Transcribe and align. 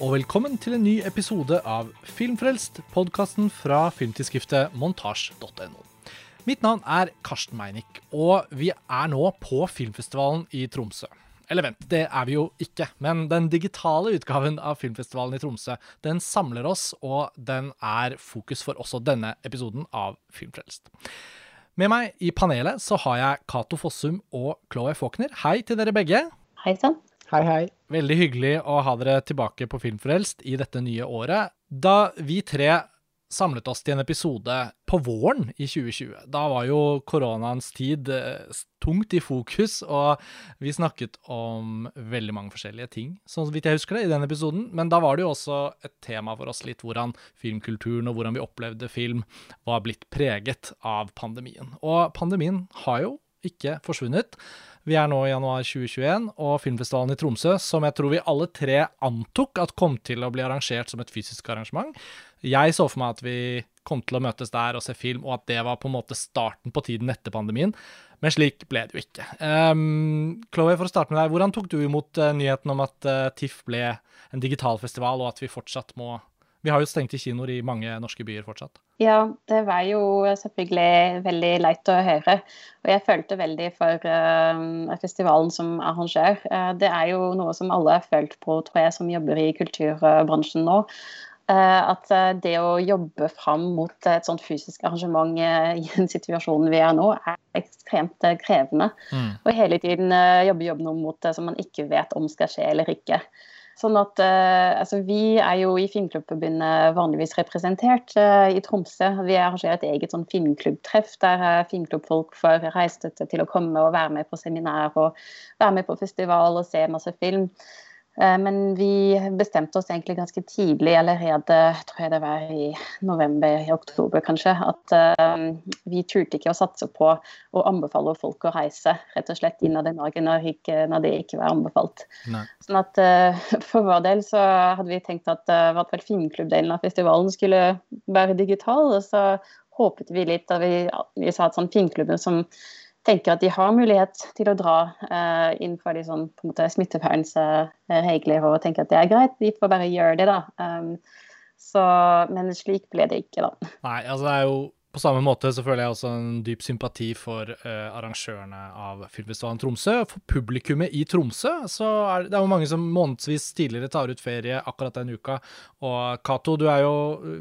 og 0.00 0.14
velkommen 0.14 0.54
til 0.56 0.78
en 0.78 0.84
ny 0.86 0.94
episode 1.04 1.58
av 1.68 1.90
Filmfrelst, 2.16 2.78
podkasten 2.94 3.50
fra 3.52 3.82
filmtidsskriftet 3.92 4.72
montasj.no. 4.80 5.82
Mitt 6.48 6.64
navn 6.64 6.80
er 6.88 7.10
Karsten 7.26 7.58
Meinick, 7.58 8.00
og 8.08 8.48
vi 8.48 8.70
er 8.72 9.10
nå 9.12 9.26
på 9.44 9.66
filmfestivalen 9.68 10.46
i 10.56 10.64
Tromsø. 10.72 11.10
Eller 11.52 11.66
vent, 11.66 11.84
det 11.92 12.06
er 12.06 12.30
vi 12.30 12.38
jo 12.38 12.46
ikke, 12.64 12.88
men 13.04 13.26
den 13.28 13.50
digitale 13.52 14.14
utgaven 14.16 14.56
av 14.56 14.80
filmfestivalen 14.80 15.36
i 15.36 15.42
Tromsø 15.42 15.76
den 16.06 16.24
samler 16.24 16.70
oss, 16.70 16.94
og 17.04 17.36
den 17.36 17.74
er 17.84 18.16
fokus 18.16 18.64
for 18.64 18.80
også 18.80 19.02
denne 19.04 19.34
episoden 19.44 19.84
av 19.92 20.16
Filmfrelst. 20.32 20.88
Med 21.76 21.92
meg 21.92 22.16
i 22.24 22.32
panelet 22.32 22.80
så 22.80 22.96
har 23.04 23.20
jeg 23.20 23.44
Cato 23.52 23.76
Fossum 23.76 24.22
og 24.32 24.56
Chloé 24.72 24.96
Faulkner. 24.96 25.28
Hei 25.44 25.60
til 25.60 25.76
dere 25.76 25.92
begge. 25.92 26.24
Hei 26.64 26.78
sann. 26.80 26.96
Hei, 27.30 27.44
hei. 27.46 27.66
Veldig 27.94 28.14
hyggelig 28.18 28.56
å 28.66 28.80
ha 28.82 28.92
dere 28.98 29.20
tilbake 29.22 29.68
på 29.70 29.78
Filmfrelst 29.78 30.40
i 30.50 30.56
dette 30.58 30.80
nye 30.82 31.06
året. 31.06 31.52
Da 31.70 32.10
vi 32.18 32.40
tre 32.42 32.72
samlet 33.30 33.70
oss 33.70 33.84
til 33.86 33.94
en 33.94 34.02
episode 34.02 34.56
på 34.90 34.98
våren 35.06 35.52
i 35.52 35.68
2020. 35.70 36.24
Da 36.26 36.40
var 36.50 36.66
jo 36.66 36.80
koronaens 37.06 37.68
tid 37.76 38.10
eh, 38.10 38.50
tungt 38.82 39.14
i 39.14 39.20
fokus, 39.22 39.76
og 39.86 40.18
vi 40.58 40.74
snakket 40.74 41.20
om 41.30 41.86
veldig 41.94 42.34
mange 42.34 42.50
forskjellige 42.56 42.90
ting, 42.96 43.14
sånn 43.30 43.46
vidt 43.54 43.70
jeg 43.70 43.78
husker 43.78 44.00
det, 44.00 44.08
i 44.08 44.10
den 44.10 44.26
episoden. 44.26 44.66
Men 44.74 44.90
da 44.90 44.98
var 44.98 45.14
det 45.14 45.22
jo 45.22 45.30
også 45.30 45.60
et 45.86 45.94
tema 46.02 46.34
for 46.34 46.50
oss 46.50 46.64
litt 46.66 46.82
hvordan 46.82 47.14
filmkulturen 47.38 48.10
og 48.10 48.18
hvordan 48.18 48.40
vi 48.40 48.42
opplevde 48.42 48.90
film 48.90 49.22
var 49.70 49.86
blitt 49.86 50.10
preget 50.10 50.74
av 50.82 51.14
pandemien. 51.14 51.76
Og 51.78 52.10
pandemien 52.18 52.64
har 52.88 53.04
jo 53.06 53.18
ikke 53.46 53.78
forsvunnet. 53.86 54.34
Vi 54.90 54.96
er 54.98 55.06
nå 55.06 55.20
i 55.22 55.30
januar 55.30 55.62
2021, 55.62 56.32
og 56.42 56.56
filmfestivalen 56.64 57.14
i 57.14 57.18
Tromsø, 57.20 57.52
som 57.62 57.84
jeg 57.86 57.94
tror 57.94 58.10
vi 58.10 58.22
alle 58.32 58.48
tre 58.50 58.80
antok 59.06 59.60
at 59.62 59.76
kom 59.78 59.94
til 60.02 60.24
å 60.26 60.30
bli 60.34 60.42
arrangert 60.42 60.90
som 60.90 61.02
et 61.02 61.12
fysisk 61.14 61.46
arrangement. 61.52 61.94
Jeg 62.42 62.74
så 62.74 62.88
for 62.90 62.98
meg 62.98 63.14
at 63.14 63.22
vi 63.22 63.36
kom 63.86 64.02
til 64.02 64.18
å 64.18 64.22
møtes 64.24 64.50
der 64.50 64.74
og 64.74 64.82
se 64.82 64.96
film, 64.98 65.22
og 65.28 65.36
at 65.36 65.44
det 65.52 65.60
var 65.66 65.78
på 65.78 65.86
en 65.86 65.94
måte 65.94 66.18
starten 66.18 66.74
på 66.74 66.82
tiden 66.88 67.12
etter 67.12 67.30
pandemien. 67.34 67.74
Men 68.20 68.34
slik 68.34 68.66
ble 68.72 68.82
det 68.88 68.96
jo 68.96 69.04
ikke. 69.04 69.28
Um, 69.38 70.40
Chloé, 70.50 70.74
for 70.74 70.88
å 70.88 70.90
starte 70.90 71.14
med 71.14 71.22
deg, 71.22 71.30
hvordan 71.36 71.54
tok 71.54 71.70
du 71.70 71.78
imot 71.84 72.18
uh, 72.18 72.32
nyheten 72.34 72.74
om 72.74 72.82
at 72.82 73.08
uh, 73.08 73.28
TIFF 73.36 73.62
ble 73.70 73.84
en 73.94 74.42
digital 74.42 74.80
festival, 74.82 75.22
og 75.22 75.30
at 75.30 75.44
vi 75.44 75.52
fortsatt 75.52 75.94
må 76.00 76.16
Vi 76.60 76.70
har 76.72 76.82
jo 76.82 76.88
stengt 76.88 77.14
i 77.16 77.20
kinoer 77.20 77.54
i 77.54 77.62
mange 77.64 77.94
norske 78.02 78.24
byer 78.26 78.44
fortsatt. 78.44 78.80
Ja, 79.00 79.30
det 79.48 79.62
var 79.64 79.80
jo 79.88 80.00
selvfølgelig 80.36 81.22
veldig 81.24 81.52
leit 81.64 81.88
å 81.88 81.96
høre. 82.04 82.36
Og 82.84 82.92
jeg 82.92 83.04
følte 83.06 83.38
veldig 83.40 83.70
for 83.78 84.04
uh, 84.04 84.92
festivalen 85.00 85.48
som 85.54 85.78
arrangør. 85.80 86.36
Uh, 86.52 86.72
det 86.76 86.90
er 86.90 87.14
jo 87.14 87.30
noe 87.38 87.54
som 87.56 87.72
alle 87.72 87.96
har 87.96 88.04
følt 88.04 88.36
på, 88.44 88.58
tror 88.66 88.82
jeg, 88.82 88.94
som 88.98 89.08
jobber 89.12 89.40
i 89.40 89.50
kulturbransjen 89.56 90.68
nå. 90.68 90.82
Uh, 91.50 91.94
at 91.94 92.12
det 92.44 92.52
å 92.60 92.76
jobbe 92.78 93.30
fram 93.32 93.64
mot 93.78 94.10
et 94.10 94.28
sånt 94.28 94.44
fysisk 94.44 94.84
arrangement 94.84 95.32
i 95.40 95.80
den 95.96 96.12
situasjonen 96.12 96.68
vi 96.70 96.82
er 96.84 96.92
nå, 96.94 97.08
er 97.24 97.40
ekstremt 97.58 98.28
krevende. 98.44 98.90
Mm. 99.16 99.30
Og 99.40 99.56
hele 99.56 99.80
tiden 99.80 100.12
jobbe 100.46 100.68
jobben 100.68 101.00
mot 101.00 101.16
det 101.24 101.32
som 101.38 101.48
man 101.48 101.56
ikke 101.58 101.88
vet 101.88 102.12
om 102.20 102.28
skal 102.30 102.52
skje 102.52 102.68
eller 102.74 102.92
ikke. 102.92 103.22
Sånn 103.78 103.96
at 103.96 104.20
uh, 104.20 104.80
altså, 104.80 105.00
Vi 105.06 105.38
er 105.40 105.60
jo 105.62 105.74
i 105.80 105.86
Filmklubbforbundet 105.88 106.96
vanligvis 106.96 107.36
representert 107.38 108.12
uh, 108.18 108.48
i 108.52 108.62
Tromsø. 108.64 109.12
Vi 109.28 109.38
arrangerer 109.38 109.78
et 109.78 109.86
eget 109.88 110.14
sånn 110.14 110.26
filmklubbtreff 110.32 111.14
der 111.22 111.44
filmklubbfolk 111.70 112.34
får 112.36 112.66
reisestøtte 112.74 113.28
til 113.30 113.44
å 113.44 113.48
komme 113.48 113.86
og 113.86 113.94
være 113.96 114.16
med 114.18 114.28
på 114.28 114.40
seminar 114.40 114.96
og 114.96 115.16
være 115.62 115.78
med 115.78 115.88
på 115.88 115.96
festival 116.00 116.60
og 116.60 116.68
se 116.68 116.84
masse 116.92 117.14
film. 117.22 117.48
Eh, 118.18 118.38
men 118.38 118.74
vi 118.74 119.20
bestemte 119.38 119.78
oss 119.78 119.90
egentlig 119.90 120.16
ganske 120.16 120.42
tidlig, 120.42 120.96
allerede 120.98 121.58
tror 121.86 122.02
jeg 122.02 122.12
det 122.12 122.20
var 122.22 122.48
i 122.50 122.66
november, 123.06 123.60
i 123.62 123.72
oktober 123.72 124.22
kanskje, 124.24 124.54
at 124.66 124.94
uh, 124.96 125.44
vi 125.88 126.02
turte 126.10 126.40
ikke 126.40 126.50
å 126.50 126.58
satse 126.58 126.88
på 126.90 127.12
å 127.14 127.64
anbefale 127.70 128.16
folk 128.18 128.44
å 128.44 128.54
reise 128.56 128.96
rett 129.14 129.30
og 129.30 129.38
slett 129.38 129.62
innad 129.64 129.88
i 129.88 129.94
Norge 129.94 130.24
når, 130.24 130.50
når 130.90 131.06
det 131.06 131.14
ikke 131.22 131.38
var 131.40 131.54
anbefalt. 131.54 132.04
Nei. 132.32 132.42
Sånn 132.66 132.80
at 132.82 133.00
uh, 133.00 133.40
For 133.70 133.86
vår 133.86 134.04
del 134.08 134.24
så 134.26 134.42
hadde 134.80 134.90
vi 134.90 135.00
tenkt 135.06 135.30
at 135.30 135.46
uh, 135.52 135.70
hvert 135.78 135.94
fall 135.94 136.06
filmklubbdelen 136.10 136.74
av 136.74 136.82
festivalen 136.84 137.30
skulle 137.32 137.64
være 138.10 138.38
digital. 138.38 138.96
og 138.98 139.04
så 139.06 139.24
håpet 139.80 140.10
vi 140.12 140.26
litt 140.28 140.48
da 140.50 140.58
vi, 140.60 140.74
vi 141.20 141.32
sa 141.32 141.46
at 141.46 141.56
sånn 141.56 141.70
filmklubben 141.72 142.20
som 142.20 142.42
tenker 143.06 143.34
at 143.34 143.42
de 143.42 143.50
har 143.52 143.72
mulighet 143.76 144.26
til 144.36 144.50
å 144.50 144.56
dra 144.58 144.76
uh, 145.08 145.50
innenfor 145.56 145.96
de 145.96 146.04
sånn, 146.06 146.26
på 146.36 146.44
en 146.44 146.52
måte 146.52 146.68
smittevernregler 146.74 148.46
og 148.46 148.60
tenker 148.64 148.84
at 148.84 148.92
det 148.92 149.00
er 149.00 149.10
greit, 149.10 149.38
de 149.40 149.54
får 149.56 149.72
bare 149.72 149.88
gjøre 149.88 150.18
det, 150.20 150.28
da. 150.28 150.40
Um, 150.60 150.94
så, 151.60 151.82
men 152.32 152.52
slik 152.56 152.86
ble 152.92 153.06
det 153.10 153.24
ikke, 153.26 153.46
da. 153.46 153.72
Nei, 153.86 154.00
altså 154.04 154.24
det 154.26 154.34
er 154.34 154.44
jo 154.48 154.60
på 154.90 154.98
samme 154.98 155.20
måte 155.22 155.52
så 155.54 155.62
føler 155.62 155.84
jeg 155.84 155.94
også 155.94 156.10
en 156.10 156.30
dyp 156.46 156.64
sympati 156.66 157.12
for 157.14 157.46
uh, 157.62 157.90
arrangørene 157.94 158.60
av 158.74 159.04
filmfestivalen 159.12 159.60
Tromsø. 159.62 159.94
For 160.10 160.22
publikummet 160.30 160.94
i 160.96 161.04
Tromsø 161.06 161.52
så 161.70 161.90
er 162.08 162.24
det, 162.26 162.34
er 162.34 162.42
jo 162.42 162.50
mange 162.50 162.66
som 162.70 162.82
månedsvis 162.96 163.52
tidligere 163.58 163.90
tar 163.92 164.10
ut 164.10 164.22
ferie 164.22 164.58
akkurat 164.58 164.98
den 164.98 165.12
uka. 165.14 165.36
Og 165.86 166.24
Cato, 166.26 166.56
du 166.58 166.66
er 166.68 166.82
jo 166.82 166.94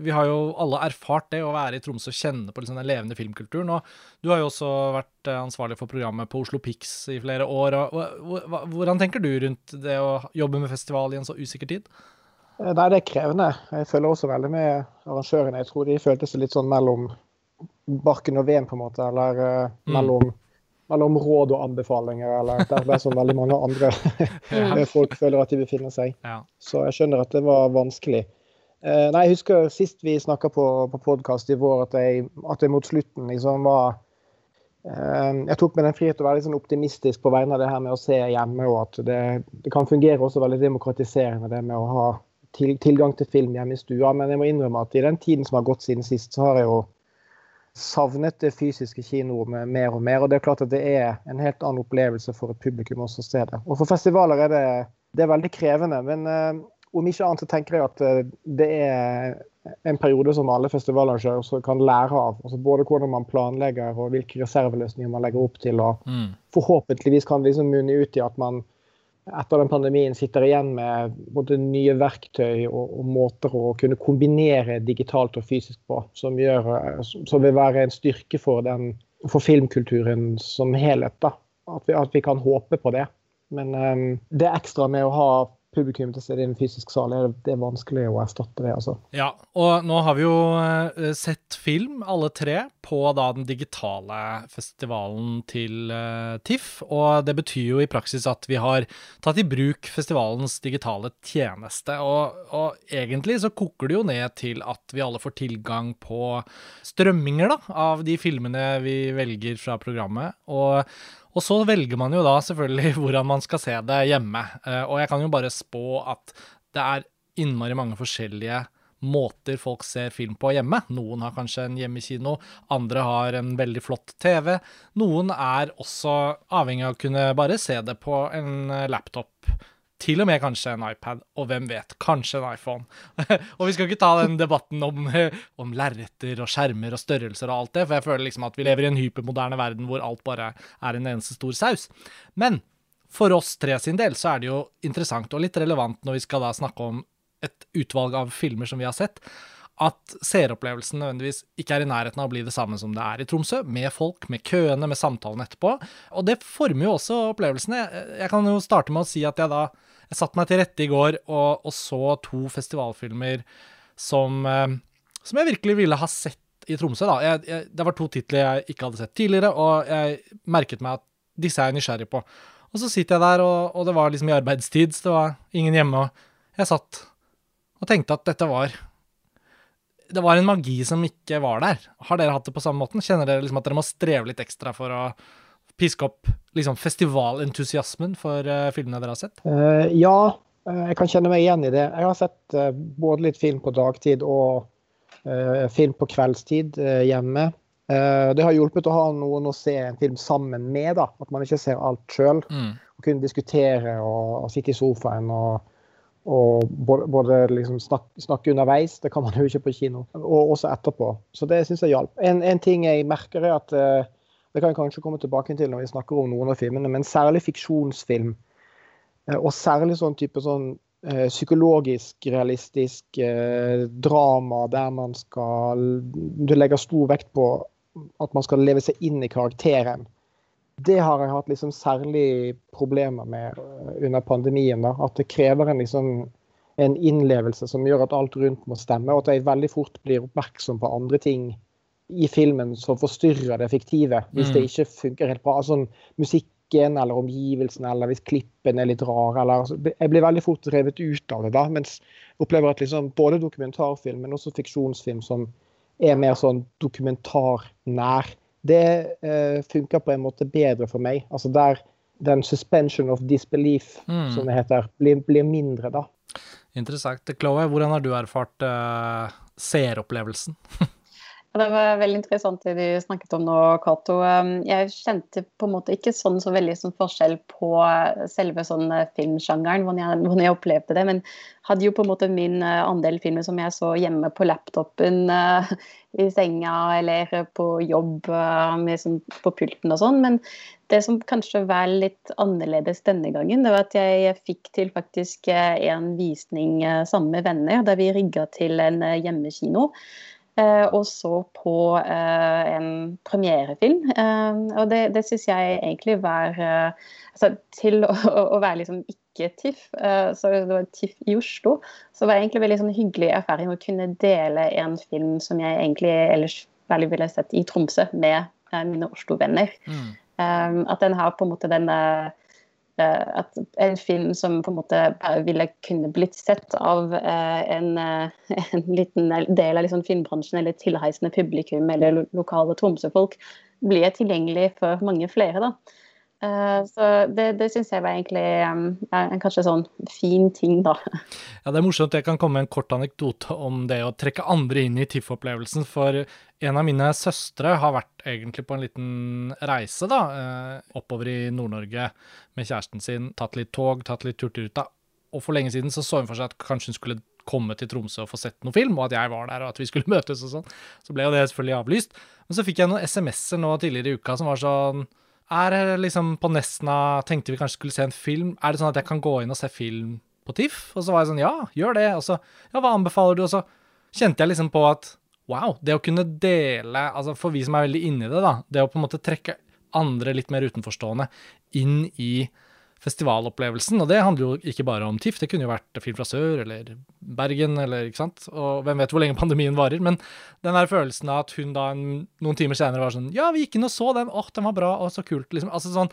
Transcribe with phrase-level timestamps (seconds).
[0.06, 2.90] Vi har jo alle erfart det å være i Tromsø og kjenne på liksom den
[2.90, 3.72] levende filmkulturen.
[3.74, 3.90] Og
[4.22, 7.78] du har jo også vært eh, ansvarlig for programmet på Oslo Pix i flere år.
[7.90, 8.46] Og,
[8.76, 11.90] hvordan tenker du rundt det å jobbe med festival i en så usikker tid?
[12.60, 13.50] Eh, nei, det er krevende.
[13.74, 14.70] Jeg føler også veldig med
[15.08, 15.64] arrangørene.
[15.64, 17.10] Jeg tror de følte seg litt sånn mellom
[18.06, 20.32] barken og veden, på en måte, eller uh, mellom,
[20.92, 23.92] mellom, råd og anbefalinger, eller der, der som veldig mange andre
[24.96, 26.16] folk føler at de befinner seg.
[26.26, 26.42] Ja.
[26.62, 28.26] Så jeg skjønner at det var vanskelig.
[28.80, 32.62] Uh, nei, Jeg husker sist vi snakka på, på podkast i vår, at jeg, at
[32.64, 33.98] jeg, mot slutten liksom var
[34.88, 37.68] uh, Jeg tok meg den frihet å være litt sånn optimistisk på vegne av det
[37.68, 39.20] her med å se hjemme, og at det,
[39.66, 42.08] det kan fungere også veldig demokratiserende, det med å ha
[42.56, 44.14] til, tilgang til film hjemme i stua.
[44.16, 46.62] Men jeg må innrømme at i den tiden som har gått siden sist, så har
[46.62, 46.80] jeg jo
[47.78, 50.24] savnet det fysiske kinoet mer og mer.
[50.24, 53.24] Og det er klart at det er en helt annen opplevelse for et publikum også
[53.24, 53.62] å se det.
[53.66, 54.66] Og for festivaler er det,
[55.18, 56.02] det er veldig krevende.
[56.08, 56.64] Men uh,
[56.98, 58.22] om ikke annet så tenker jeg at uh,
[58.60, 59.38] det er
[59.88, 62.40] en periode som alle festivalarrangører kan lære av.
[62.44, 65.82] Altså både hvordan man planlegger og hvilke reserveløsninger man legger opp til.
[65.84, 66.28] Og mm.
[66.56, 68.64] forhåpentligvis kan det liksom munne ut i at man
[69.28, 74.80] etter den pandemien sitter igjen med både nye verktøy og, og, måter å kunne kombinere
[74.86, 78.94] digitalt og fysisk på, som, gjør, som vil være en styrke for, den,
[79.30, 81.30] for filmkulturen som helhet.
[81.30, 83.06] At vi, at vi kan håpe på det.
[83.54, 85.32] Men um, det ekstra med å ha
[85.76, 88.74] publikum til stede i en fysisk sal, er det er vanskelig å erstatte det.
[88.74, 88.96] altså.
[89.16, 89.30] Ja,
[89.60, 94.20] og nå har vi jo uh, sett film, alle tre, på da den digitale
[94.50, 96.72] festivalen til uh, TIFF.
[96.88, 98.88] Og det betyr jo i praksis at vi har
[99.26, 102.00] tatt i bruk festivalens digitale tjeneste.
[102.02, 106.40] Og, og egentlig så koker det jo ned til at vi alle får tilgang på
[106.88, 110.38] strømminger da, av de filmene vi velger fra programmet.
[110.50, 110.82] og
[111.36, 114.44] og så velger man jo da selvfølgelig hvordan man skal se det hjemme.
[114.66, 116.36] Eh, og jeg kan jo bare spå at
[116.76, 117.08] det er
[117.40, 118.66] innmari mange forskjellige
[119.00, 120.82] måter folk ser film på hjemme.
[120.92, 122.36] Noen har kanskje en hjemmekino,
[122.76, 124.58] andre har en veldig flott TV.
[125.00, 126.16] Noen er også
[126.52, 129.54] avhengig av å kunne bare se det på en laptop
[130.00, 132.88] til og med kanskje en iPad, og hvem vet, kanskje en iPhone.
[133.58, 135.10] og vi skal ikke ta den debatten om,
[135.62, 138.68] om lerreter og skjermer og størrelser og alt det, for jeg føler liksom at vi
[138.68, 141.88] lever i en hypermoderne verden hvor alt bare er en eneste stor saus.
[142.40, 142.62] Men
[143.10, 146.26] for oss tre sin del så er det jo interessant og litt relevant når vi
[146.28, 147.02] skal da snakke om
[147.44, 149.22] et utvalg av filmer som vi har sett,
[149.80, 153.24] at seeropplevelsen nødvendigvis ikke er i nærheten av å bli det samme som det er
[153.24, 155.78] i Tromsø, med folk, med køene, med samtalen etterpå.
[156.20, 157.86] Og det former jo også opplevelsene.
[158.20, 159.70] Jeg kan jo starte med å si at jeg da
[160.10, 163.44] jeg satte meg til rette i går og, og så to festivalfilmer
[164.00, 164.78] som, eh,
[165.22, 167.06] som, jeg virkelig ville ha sett i Tromsø.
[167.06, 167.20] da.
[167.24, 170.98] Jeg, jeg, det var to titler jeg ikke hadde sett tidligere, og jeg merket meg
[170.98, 171.06] at
[171.40, 172.24] disse er jeg nysgjerrig på.
[172.70, 175.38] Og så sitter jeg der, og, og det var liksom i arbeidstid, så det var
[175.62, 176.04] ingen hjemme.
[176.04, 177.04] og Jeg satt
[177.80, 178.74] og tenkte at dette var
[180.10, 181.84] det var en magi som ikke var der.
[182.10, 183.04] Har dere hatt det på samme måten?
[183.04, 185.04] Kjenner dere liksom at dere må streve litt ekstra for å
[185.80, 186.28] piske opp
[186.58, 189.40] liksom, festivalentusiasmen for uh, filmene dere har sett?
[189.46, 190.34] Uh, ja,
[190.68, 191.86] uh, jeg kan kjenne meg igjen i det.
[191.86, 192.58] Jeg har sett
[193.00, 194.68] både litt film på dagtid og
[195.76, 197.42] film på kveldstid hjemme.
[197.92, 201.10] det har hjulpet å ha noen å se en film sammen med, da.
[201.20, 202.40] At man ikke ser alt sjøl.
[202.48, 202.70] Mm.
[202.80, 205.60] Og kunne diskutere og, og sitte i sofaen og
[206.30, 210.70] og både, liksom snakke, snakke underveis, det kan man jo ikke på kino, og også
[210.70, 211.16] etterpå.
[211.34, 212.12] Så det syns jeg hjalp.
[212.22, 214.10] En, en, ting jeg merker, er at uh,
[214.54, 217.06] Det kan jeg kanskje komme tilbake til når vi snakker om noen av filmene, men
[217.06, 218.36] særlig fiksjonsfilm,
[219.30, 220.72] uh, og særlig sånn type sånn
[221.10, 223.22] uh, psykologisk, realistisk
[224.10, 227.52] drama der man skal Du legger stor vekt på
[228.22, 230.06] at man skal leve seg inn i karakteren
[230.86, 234.84] det har jeg hatt liksom særlig problemer med eh, under pandemien.
[234.86, 234.96] Da.
[235.06, 236.12] At det krever en, liksom,
[236.82, 240.26] en innlevelse som gjør at alt rundt må stemme, og at jeg veldig fort blir
[240.28, 241.50] oppmerksom på andre ting
[242.10, 244.56] i filmen som forstyrrer det fiktive, hvis mm.
[244.56, 245.60] det ikke funker helt bra.
[245.62, 245.84] Altså
[246.18, 249.38] musikken eller omgivelsene, eller hvis klippen er litt rar.
[249.42, 251.68] Eller, altså, jeg blir veldig fort revet ut av det da.
[251.70, 255.48] Mens jeg opplever at liksom, både dokumentarfilm, men også fiksjonsfilm som
[256.00, 258.30] er mer sånn dokumentarnær,
[258.62, 258.86] det
[259.26, 261.26] uh, funker på en måte bedre for meg.
[261.32, 261.82] Altså der
[262.20, 264.32] den suspension of disbelief, mm.
[264.36, 266.04] som det heter, blir, blir, mindre, da.
[266.76, 267.24] Interessant.
[267.40, 270.58] Chloé, hvordan har du erfart uh, seeropplevelsen?
[271.50, 274.20] Det var veldig interessant det du snakket om nå, Cato.
[274.22, 277.72] Um, jeg kjente på en måte ikke sånn så veldig sånn forskjell på
[278.30, 281.08] selve sånn eh, filmsjangeren, hvordan jeg, jeg, opplevde det.
[281.10, 281.24] Men
[281.66, 285.24] hadde jo på en måte min eh, andel filmer som jeg så hjemme på laptopen,
[285.34, 285.74] uh,
[286.22, 290.22] i senga eller på jobb, uh, sånn, på pulten og sånn.
[290.22, 290.42] Men
[290.94, 295.50] det som kanskje var litt annerledes denne gangen, det var at jeg fikk til faktisk
[295.50, 299.90] en visning sammen med venner, der vi rigga til en hjemmekino.
[300.60, 302.90] Eh, og så på eh, en
[303.28, 304.02] premierefilm.
[304.12, 308.14] Eh, og det, det syns jeg egentlig var altså, Til å,
[308.58, 309.86] å være liksom ikke TIFF,
[310.36, 311.78] så det var TIFF i Oslo,
[312.12, 315.78] så var det egentlig veldig sånn hyggelig erfaring å kunne dele en film som jeg
[315.78, 316.58] egentlig ellers
[316.92, 318.50] veldig ville sett i Tromsø med
[318.90, 319.72] mine Oslo-venner.
[319.88, 320.10] Mm.
[320.92, 322.28] At den har på en måte Eh,
[323.04, 325.00] at en film som på en måte
[325.46, 328.30] ville kunne blitt sett av eh, en, eh,
[328.76, 333.38] en liten del av liksom filmbransjen eller tilheisende publikum eller lokale Tromsø-folk,
[333.86, 335.64] blir tilgjengelig for mange flere.
[335.64, 335.74] da.
[336.40, 340.94] Uh, så det, det syns jeg var egentlig en kanskje sånn fin ting, da.
[341.66, 344.14] Ja, Det er morsomt at jeg kan komme med en kort anekdote om det å
[344.16, 345.84] trekke andre inn i TIFF-opplevelsen.
[345.90, 349.10] For en av mine søstre har vært egentlig på en liten
[349.68, 352.08] reise da, uh, oppover i Nord-Norge
[352.56, 353.34] med kjæresten sin.
[353.40, 354.88] Tatt litt tog, tatt litt Hurtigruta.
[355.36, 357.90] Og for lenge siden så, så hun for seg at kanskje hun skulle komme til
[357.90, 360.12] Tromsø og få sett noen film, og at jeg var der og at vi skulle
[360.16, 360.76] møtes og sånn.
[361.04, 362.20] Så ble jo det selvfølgelig avlyst.
[362.48, 365.10] Men så fikk jeg noen SMS-er nå tidligere i uka som var sånn
[365.50, 368.56] er liksom på Nesna Tenkte vi kanskje skulle se en film.
[368.62, 370.92] Er det sånn at jeg kan gå inn og se film på TIFF?
[370.96, 372.10] Og så var jeg sånn, ja, gjør det.
[372.18, 372.38] Og så,
[372.70, 373.46] ja, hva anbefaler du?
[373.48, 373.64] Og så
[374.16, 375.16] kjente jeg liksom på at
[375.50, 378.84] wow, det å kunne dele Altså for vi som er veldig inni det, da, det
[378.86, 379.58] å på en måte trekke
[379.98, 381.26] andre litt mer utenforstående
[381.80, 382.46] inn i
[383.04, 384.02] festivalopplevelsen.
[384.04, 386.64] Og det handler jo ikke bare om TIFF, det kunne jo vært Film fra sør
[386.64, 388.48] eller Bergen eller ikke sant.
[388.52, 390.04] Og hvem vet hvor lenge pandemien varer.
[390.04, 390.20] Men
[390.66, 392.06] den der følelsen av at hun da en,
[392.44, 394.78] noen timer senere var sånn Ja, vi gikk inn og så den, åh, den var
[394.78, 395.72] bra, og så kult, liksom.
[395.76, 396.12] Altså sånn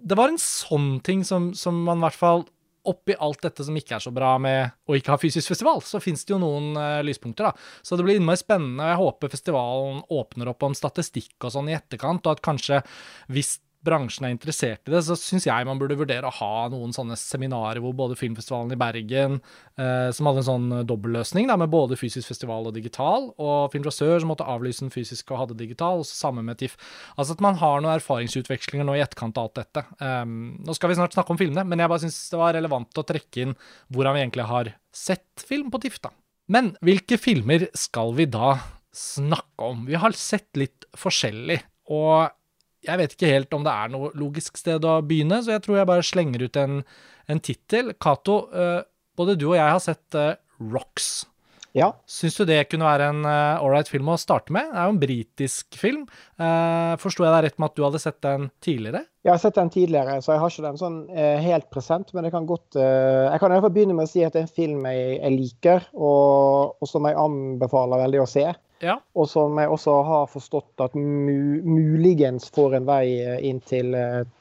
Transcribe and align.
Det 0.00 0.16
var 0.18 0.32
en 0.32 0.40
sånn 0.40 0.96
ting 1.06 1.26
som, 1.26 1.52
som 1.58 1.84
man 1.86 2.00
i 2.00 2.08
hvert 2.08 2.18
fall 2.18 2.46
oppi 2.88 3.14
alt 3.20 3.42
dette 3.44 3.64
som 3.66 3.76
ikke 3.76 3.98
er 3.98 4.04
så 4.04 4.12
bra 4.14 4.34
med 4.40 4.72
å 4.88 4.96
ikke 4.96 5.12
ha 5.12 5.20
fysisk 5.20 5.52
festival, 5.52 5.82
så 5.84 6.00
fins 6.02 6.24
det 6.24 6.32
jo 6.32 6.40
noen 6.40 6.70
uh, 6.78 7.02
lyspunkter, 7.04 7.50
da. 7.50 7.82
Så 7.84 7.98
det 7.98 8.06
blir 8.06 8.20
innmari 8.20 8.40
spennende, 8.40 8.86
og 8.86 8.92
jeg 8.92 9.00
håper 9.02 9.34
festivalen 9.34 9.98
åpner 10.16 10.52
opp 10.52 10.64
om 10.64 10.76
statistikk 10.76 11.36
og 11.44 11.52
sånn 11.52 11.68
i 11.68 11.76
etterkant, 11.76 12.24
og 12.24 12.38
at 12.38 12.44
kanskje 12.44 12.80
hvis 13.28 13.58
bransjen 13.86 14.26
er 14.28 14.34
interessert 14.34 14.88
i 14.88 14.92
det, 14.92 15.00
så 15.06 15.16
syns 15.18 15.46
jeg 15.48 15.66
man 15.68 15.78
burde 15.80 15.96
vurdere 15.98 16.28
å 16.28 16.34
ha 16.40 16.66
noen 16.72 16.92
sånne 16.94 17.16
seminarer 17.18 17.80
hvor 17.82 17.94
både 17.96 18.18
Filmfestivalen 18.18 18.74
i 18.74 18.78
Bergen, 18.80 19.38
eh, 19.80 20.10
som 20.14 20.28
hadde 20.28 20.42
en 20.42 20.48
sånn 20.48 20.68
dobbelløsning 20.88 21.48
da, 21.48 21.56
med 21.60 21.72
både 21.72 21.98
fysisk 22.00 22.32
festival 22.32 22.68
og 22.68 22.76
digital, 22.76 23.30
og 23.40 23.70
Film 23.72 23.86
fra 23.86 23.94
Sør, 23.94 24.18
som 24.20 24.32
måtte 24.32 24.48
avlyse 24.48 24.84
den 24.84 24.92
fysiske 24.94 25.34
og 25.34 25.44
hadde 25.44 25.58
digital, 25.60 26.04
og 26.04 26.08
sammen 26.08 26.48
med 26.48 26.60
TIFF. 26.60 26.76
Altså 27.16 27.36
at 27.36 27.44
man 27.44 27.58
har 27.60 27.80
noen 27.80 27.96
erfaringsutvekslinger 27.96 28.88
nå 28.88 28.98
i 28.98 29.04
etterkant 29.04 29.40
av 29.40 29.48
alt 29.48 29.62
dette. 29.62 29.84
Um, 30.02 30.58
nå 30.66 30.76
skal 30.76 30.92
vi 30.92 30.98
snart 31.00 31.16
snakke 31.16 31.34
om 31.34 31.40
filmene, 31.40 31.64
men 31.68 31.80
jeg 31.80 31.92
bare 31.92 32.04
syns 32.04 32.20
det 32.32 32.40
var 32.40 32.56
relevant 32.56 33.00
å 33.00 33.06
trekke 33.06 33.46
inn 33.46 33.56
hvordan 33.94 34.16
vi 34.16 34.24
egentlig 34.24 34.48
har 34.50 34.74
sett 34.94 35.46
film 35.46 35.72
på 35.72 35.80
TIFF, 35.82 36.02
da. 36.04 36.12
Men 36.50 36.74
hvilke 36.84 37.16
filmer 37.20 37.68
skal 37.78 38.12
vi 38.18 38.26
da 38.26 38.56
snakke 38.96 39.70
om? 39.70 39.84
Vi 39.86 39.98
har 40.02 40.16
sett 40.18 40.50
litt 40.58 40.88
forskjellig. 40.98 41.60
Og 41.94 42.30
jeg 42.86 43.00
vet 43.00 43.16
ikke 43.16 43.32
helt 43.32 43.56
om 43.56 43.64
det 43.66 43.72
er 43.72 43.90
noe 43.92 44.12
logisk 44.18 44.60
sted 44.60 44.84
å 44.86 45.00
begynne, 45.04 45.42
så 45.44 45.56
jeg 45.56 45.64
tror 45.66 45.80
jeg 45.80 45.90
bare 45.90 46.06
slenger 46.06 46.46
ut 46.46 46.60
en, 46.60 46.78
en 47.30 47.42
tittel. 47.44 47.92
Cato, 48.00 48.42
uh, 48.54 48.80
både 49.18 49.36
du 49.40 49.50
og 49.50 49.58
jeg 49.58 49.68
har 49.68 49.82
sett 49.84 50.18
uh, 50.18 50.32
Rocks. 50.60 51.10
Ja. 51.76 51.92
Syns 52.10 52.34
du 52.34 52.42
det 52.48 52.64
kunne 52.70 52.86
være 52.88 53.10
en 53.12 53.20
uh, 53.22 53.62
ålreit 53.62 53.90
film 53.90 54.08
å 54.10 54.18
starte 54.18 54.50
med? 54.54 54.72
Det 54.72 54.80
er 54.80 54.88
jo 54.88 54.94
en 54.94 55.02
britisk 55.02 55.78
film. 55.78 56.02
Uh, 56.40 56.96
Forsto 57.00 57.22
jeg 57.22 57.30
deg 57.30 57.44
rett 57.46 57.60
med 57.60 57.70
at 57.70 57.76
du 57.76 57.84
hadde 57.86 58.00
sett 58.02 58.18
den 58.26 58.48
tidligere? 58.64 59.04
Jeg 59.22 59.32
har 59.34 59.42
sett 59.42 59.58
den 59.58 59.70
tidligere, 59.70 60.16
så 60.24 60.34
jeg 60.34 60.42
har 60.42 60.54
ikke 60.54 60.66
den 60.66 60.80
sånn 60.80 60.98
uh, 61.12 61.36
helt 61.44 61.68
present. 61.70 62.10
Men 62.16 62.26
jeg 62.26 62.34
kan 62.34 62.48
godt 62.48 62.78
uh, 62.80 63.28
Jeg 63.28 63.42
kan 63.42 63.52
i 63.52 63.56
hvert 63.58 63.66
fall 63.68 63.76
begynne 63.76 63.98
med 63.98 64.08
å 64.08 64.10
si 64.10 64.24
at 64.26 64.34
det 64.34 64.42
er 64.42 64.48
en 64.48 64.58
film 64.58 64.88
jeg, 64.90 65.14
jeg 65.20 65.36
liker, 65.36 65.86
og, 65.94 66.80
og, 66.80 66.90
som 66.90 67.06
jeg 67.06 67.18
anbefaler 67.22 68.02
veldig 68.06 68.24
å 68.24 68.30
se. 68.34 68.48
Ja. 68.80 68.98
Og 69.18 69.28
som 69.28 69.58
jeg 69.60 69.70
også 69.70 69.94
har 70.08 70.28
forstått 70.32 70.84
at 70.84 70.94
mu 70.96 71.60
muligens 71.64 72.48
får 72.54 72.78
en 72.78 72.86
vei 72.88 73.04
inn 73.46 73.60
til, 73.66 73.92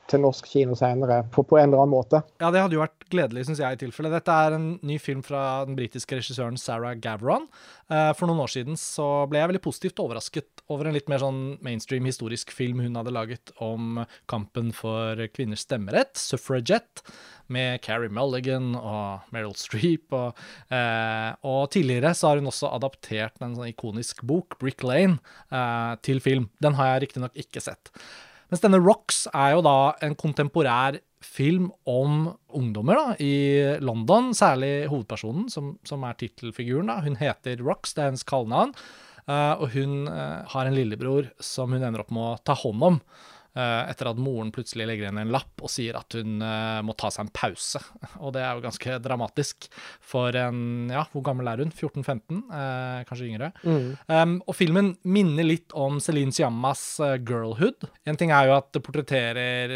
til 0.10 0.24
norsk 0.24 0.48
kino 0.48 0.78
senere, 0.80 1.22
på, 1.34 1.44
på, 1.44 1.58
en 1.60 1.70
eller 1.70 1.84
annen 1.84 1.94
måte. 1.94 2.22
Ja, 2.42 2.52
det 2.54 2.64
hadde 2.64 2.78
jo 2.78 2.84
vært 2.84 3.08
gledelig, 3.12 3.48
syns 3.48 3.62
jeg, 3.64 3.76
i 3.76 3.82
tilfelle. 3.84 4.12
Dette 4.14 4.36
er 4.46 4.56
en 4.56 4.70
ny 4.86 5.00
film 5.02 5.22
fra 5.26 5.66
den 5.68 5.78
britiske 5.80 6.20
regissøren 6.20 6.60
Sarah 6.62 6.96
Gavron. 7.02 7.50
Uh, 7.90 8.12
for 8.18 8.30
noen 8.30 8.44
år 8.46 8.54
siden 8.54 8.80
så 8.80 9.26
ble 9.30 9.42
jeg 9.42 9.52
veldig 9.52 9.66
positivt 9.66 10.04
overrasket 10.04 10.64
over 10.70 10.88
en 10.88 10.96
litt 10.96 11.10
mer 11.12 11.24
sånn 11.24 11.42
mainstream 11.66 12.06
historisk 12.08 12.54
film 12.54 12.84
hun 12.86 12.98
hadde 13.00 13.16
laget 13.16 13.54
om 13.64 14.04
kampen 14.30 14.72
for 14.76 15.20
kvinners 15.34 15.66
stemmerett, 15.66 16.14
Suffragette, 16.20 17.04
med 17.54 17.82
Carrie 17.86 18.12
Mulligan 18.14 18.72
og 18.78 19.28
Meryl 19.34 19.56
Streep. 19.58 20.08
Og, 20.16 20.40
eh, 20.74 21.34
og 21.44 21.70
tidligere 21.74 22.14
så 22.18 22.32
har 22.32 22.42
hun 22.42 22.52
også 22.52 22.72
adaptert 22.78 23.42
en 23.42 23.58
sånn 23.58 23.72
ikonisk 23.72 24.24
bok, 24.28 24.60
Brick 24.62 24.86
Lane, 24.86 25.20
eh, 25.52 25.94
til 26.06 26.24
film. 26.24 26.50
Den 26.62 26.80
har 26.80 26.94
jeg 26.94 27.08
riktignok 27.08 27.38
ikke 27.40 27.64
sett. 27.64 27.94
Mens 28.50 28.64
denne 28.64 28.82
Rocks 28.82 29.28
er 29.34 29.54
jo 29.54 29.66
da 29.66 29.94
en 30.06 30.18
kontemporær 30.18 30.98
film 31.22 31.70
om 31.90 32.32
ungdommer 32.56 32.98
da, 32.98 33.18
i 33.22 33.78
London, 33.84 34.32
særlig 34.34 34.88
hovedpersonen, 34.90 35.50
som, 35.52 35.76
som 35.86 36.06
er 36.08 36.18
tittelfiguren. 36.18 36.90
Hun 37.04 37.20
heter 37.20 37.62
Rocks, 37.62 37.94
det 37.94 38.04
er 38.04 38.12
hennes 38.12 38.26
kallenavn. 38.28 38.74
Uh, 39.30 39.62
og 39.62 39.76
hun 39.76 40.08
uh, 40.10 40.42
har 40.50 40.66
en 40.66 40.74
lillebror 40.74 41.28
som 41.44 41.76
hun 41.76 41.84
ender 41.84 42.02
opp 42.02 42.10
med 42.16 42.24
å 42.24 42.40
ta 42.50 42.56
hånd 42.58 42.86
om. 42.88 42.96
Uh, 43.58 43.90
etter 43.90 44.12
at 44.12 44.20
moren 44.22 44.52
plutselig 44.54 44.86
legger 44.86 45.08
igjen 45.08 45.22
en 45.24 45.32
lapp 45.34 45.64
og 45.66 45.72
sier 45.74 45.98
at 45.98 46.14
hun 46.16 46.38
må 46.86 46.94
ta 47.00 47.10
seg 47.12 47.26
en 47.26 47.32
pause. 47.34 47.82
Og 48.24 48.34
det 48.36 48.44
er 48.46 48.54
jo 48.56 48.64
ganske 48.64 48.98
dramatisk 49.04 49.70
for 50.06 50.36
en 50.38 50.92
Ja, 50.94 51.06
hvor 51.12 51.24
gammel 51.26 51.50
er 51.50 51.64
hun? 51.64 51.74
14-15? 51.74 52.44
kanskje 53.10 53.28
yngre. 53.30 53.50
Mm. 53.64 53.90
Um, 54.10 54.36
og 54.46 54.56
filmen 54.58 54.92
minner 55.08 55.46
litt 55.48 55.74
om 55.78 55.98
Celine 56.04 56.34
Siammas 56.36 56.84
'Girlhood'. 57.00 57.90
En 58.06 58.20
ting 58.20 58.34
er 58.36 58.50
jo 58.50 58.56
at 58.58 58.70
det 58.76 58.84
portretterer 58.86 59.74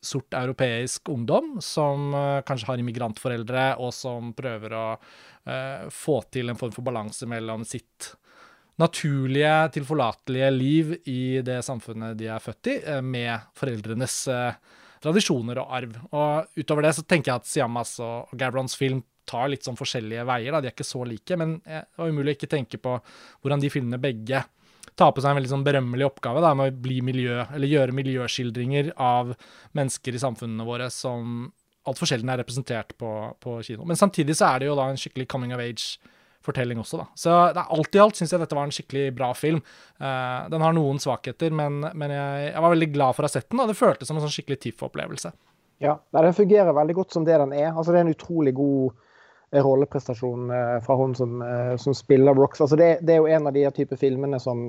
sort 0.00 0.34
europeisk 0.34 1.08
ungdom 1.08 1.58
som 1.60 2.14
uh, 2.14 2.40
kanskje 2.46 2.70
har 2.70 2.78
immigrantforeldre, 2.82 3.66
og 3.82 3.92
som 3.94 4.32
prøver 4.36 4.74
å 4.76 4.86
uh, 4.94 5.88
få 5.90 6.20
til 6.32 6.50
en 6.50 6.58
form 6.58 6.74
for 6.74 6.86
balanse 6.86 7.28
mellom 7.28 7.66
sitt 7.66 8.12
naturlige, 8.78 9.52
tilforlatelige 9.74 10.50
liv 10.54 10.96
i 11.10 11.20
det 11.44 11.60
samfunnet 11.66 12.18
de 12.18 12.30
er 12.30 12.42
født 12.42 12.72
i, 12.72 12.76
uh, 12.88 13.00
med 13.04 13.50
foreldrenes 13.58 14.18
tradisjoner 15.02 15.60
og 15.62 15.72
arv. 15.78 15.94
Og 16.10 16.58
utover 16.58 16.88
det 16.88 16.96
så 16.96 17.06
tenker 17.06 17.32
jeg 17.32 17.42
at 17.42 17.48
Siamas 17.48 17.96
og 18.02 18.34
Gabrons 18.38 18.74
film 18.78 19.04
tar 19.28 19.50
litt 19.52 19.66
sånn 19.66 19.78
forskjellige 19.78 20.24
veier. 20.26 20.54
Da. 20.54 20.62
De 20.62 20.70
er 20.70 20.74
ikke 20.74 20.86
så 20.88 21.04
like, 21.06 21.36
men 21.38 21.58
det 21.62 21.84
var 22.00 22.10
umulig 22.10 22.32
å 22.32 22.38
ikke 22.38 22.50
tenke 22.50 22.80
på 22.82 22.96
hvordan 23.42 23.62
de 23.62 23.70
filmene 23.70 24.00
begge 24.02 24.42
tar 24.98 25.12
på 25.14 25.22
seg 25.22 25.30
en 25.30 25.38
veldig 25.38 25.52
sånn 25.52 25.64
berømmelig 25.66 26.08
oppgave 26.08 26.42
da, 26.42 26.52
med 26.58 26.72
å 26.72 26.82
bli 26.82 26.98
miljø, 27.06 27.42
eller 27.54 27.70
gjøre 27.70 27.94
miljøskildringer 27.94 28.92
av 28.98 29.34
mennesker 29.78 30.16
i 30.16 30.22
samfunnene 30.22 30.66
våre 30.66 30.88
som 30.90 31.50
altfor 31.88 32.10
sjelden 32.10 32.32
er 32.32 32.42
representert 32.42 32.94
på, 33.00 33.12
på, 33.40 33.58
kino. 33.64 33.86
Men 33.88 33.98
samtidig 34.00 34.36
så 34.38 34.50
er 34.50 34.62
det 34.62 34.70
jo 34.70 34.76
da 34.78 34.88
en 34.90 34.98
skikkelig 35.00 35.28
coming 35.30 35.54
of 35.54 35.62
age-fortelling 36.48 36.78
også, 36.78 36.98
da. 36.98 37.06
Så 37.14 37.30
det 37.52 37.60
er 37.60 37.72
alt 37.74 37.94
i 37.94 38.00
alt 38.00 38.16
syns 38.16 38.32
jeg 38.32 38.40
dette 38.40 38.56
var 38.56 38.66
en 38.66 38.72
skikkelig 38.72 39.14
bra 39.16 39.32
film. 39.34 39.60
Uh, 40.00 40.48
den 40.50 40.62
har 40.62 40.72
noen 40.72 40.98
svakheter, 40.98 41.50
men, 41.50 41.80
men 41.94 42.10
jeg, 42.10 42.52
jeg, 42.52 42.62
var 42.62 42.74
veldig 42.74 42.92
glad 42.92 43.14
for 43.16 43.22
å 43.22 43.28
ha 43.28 43.32
sett 43.32 43.50
den, 43.50 43.60
og 43.60 43.68
det 43.68 43.78
føltes 43.78 44.08
som 44.08 44.16
en 44.16 44.24
sånn 44.24 44.34
skikkelig 44.34 44.60
TIFF-opplevelse. 44.62 45.32
Ja, 45.78 45.98
den 46.12 46.34
fungerer 46.34 46.74
veldig 46.74 46.94
godt 46.94 47.12
som 47.12 47.24
det 47.24 47.38
den 47.38 47.52
er. 47.52 47.70
Altså, 47.72 47.92
det 47.92 48.00
er 48.00 48.08
en 48.08 48.16
utrolig 48.16 48.54
god 48.54 48.96
eh, 49.52 49.62
rolleprestasjon 49.62 50.50
uh, 50.50 50.80
fra 50.84 50.98
hun 50.98 51.14
som, 51.18 51.38
som 51.78 51.94
spiller 51.94 52.34
Rocks. 52.34 52.62
Altså, 52.64 52.78
det, 52.78 52.98
det, 53.02 53.14
er 53.14 53.22
jo 53.22 53.32
en 53.38 53.48
av 53.50 53.54
de 53.54 53.64
type 53.76 53.96
filmene 54.00 54.40
som 54.42 54.68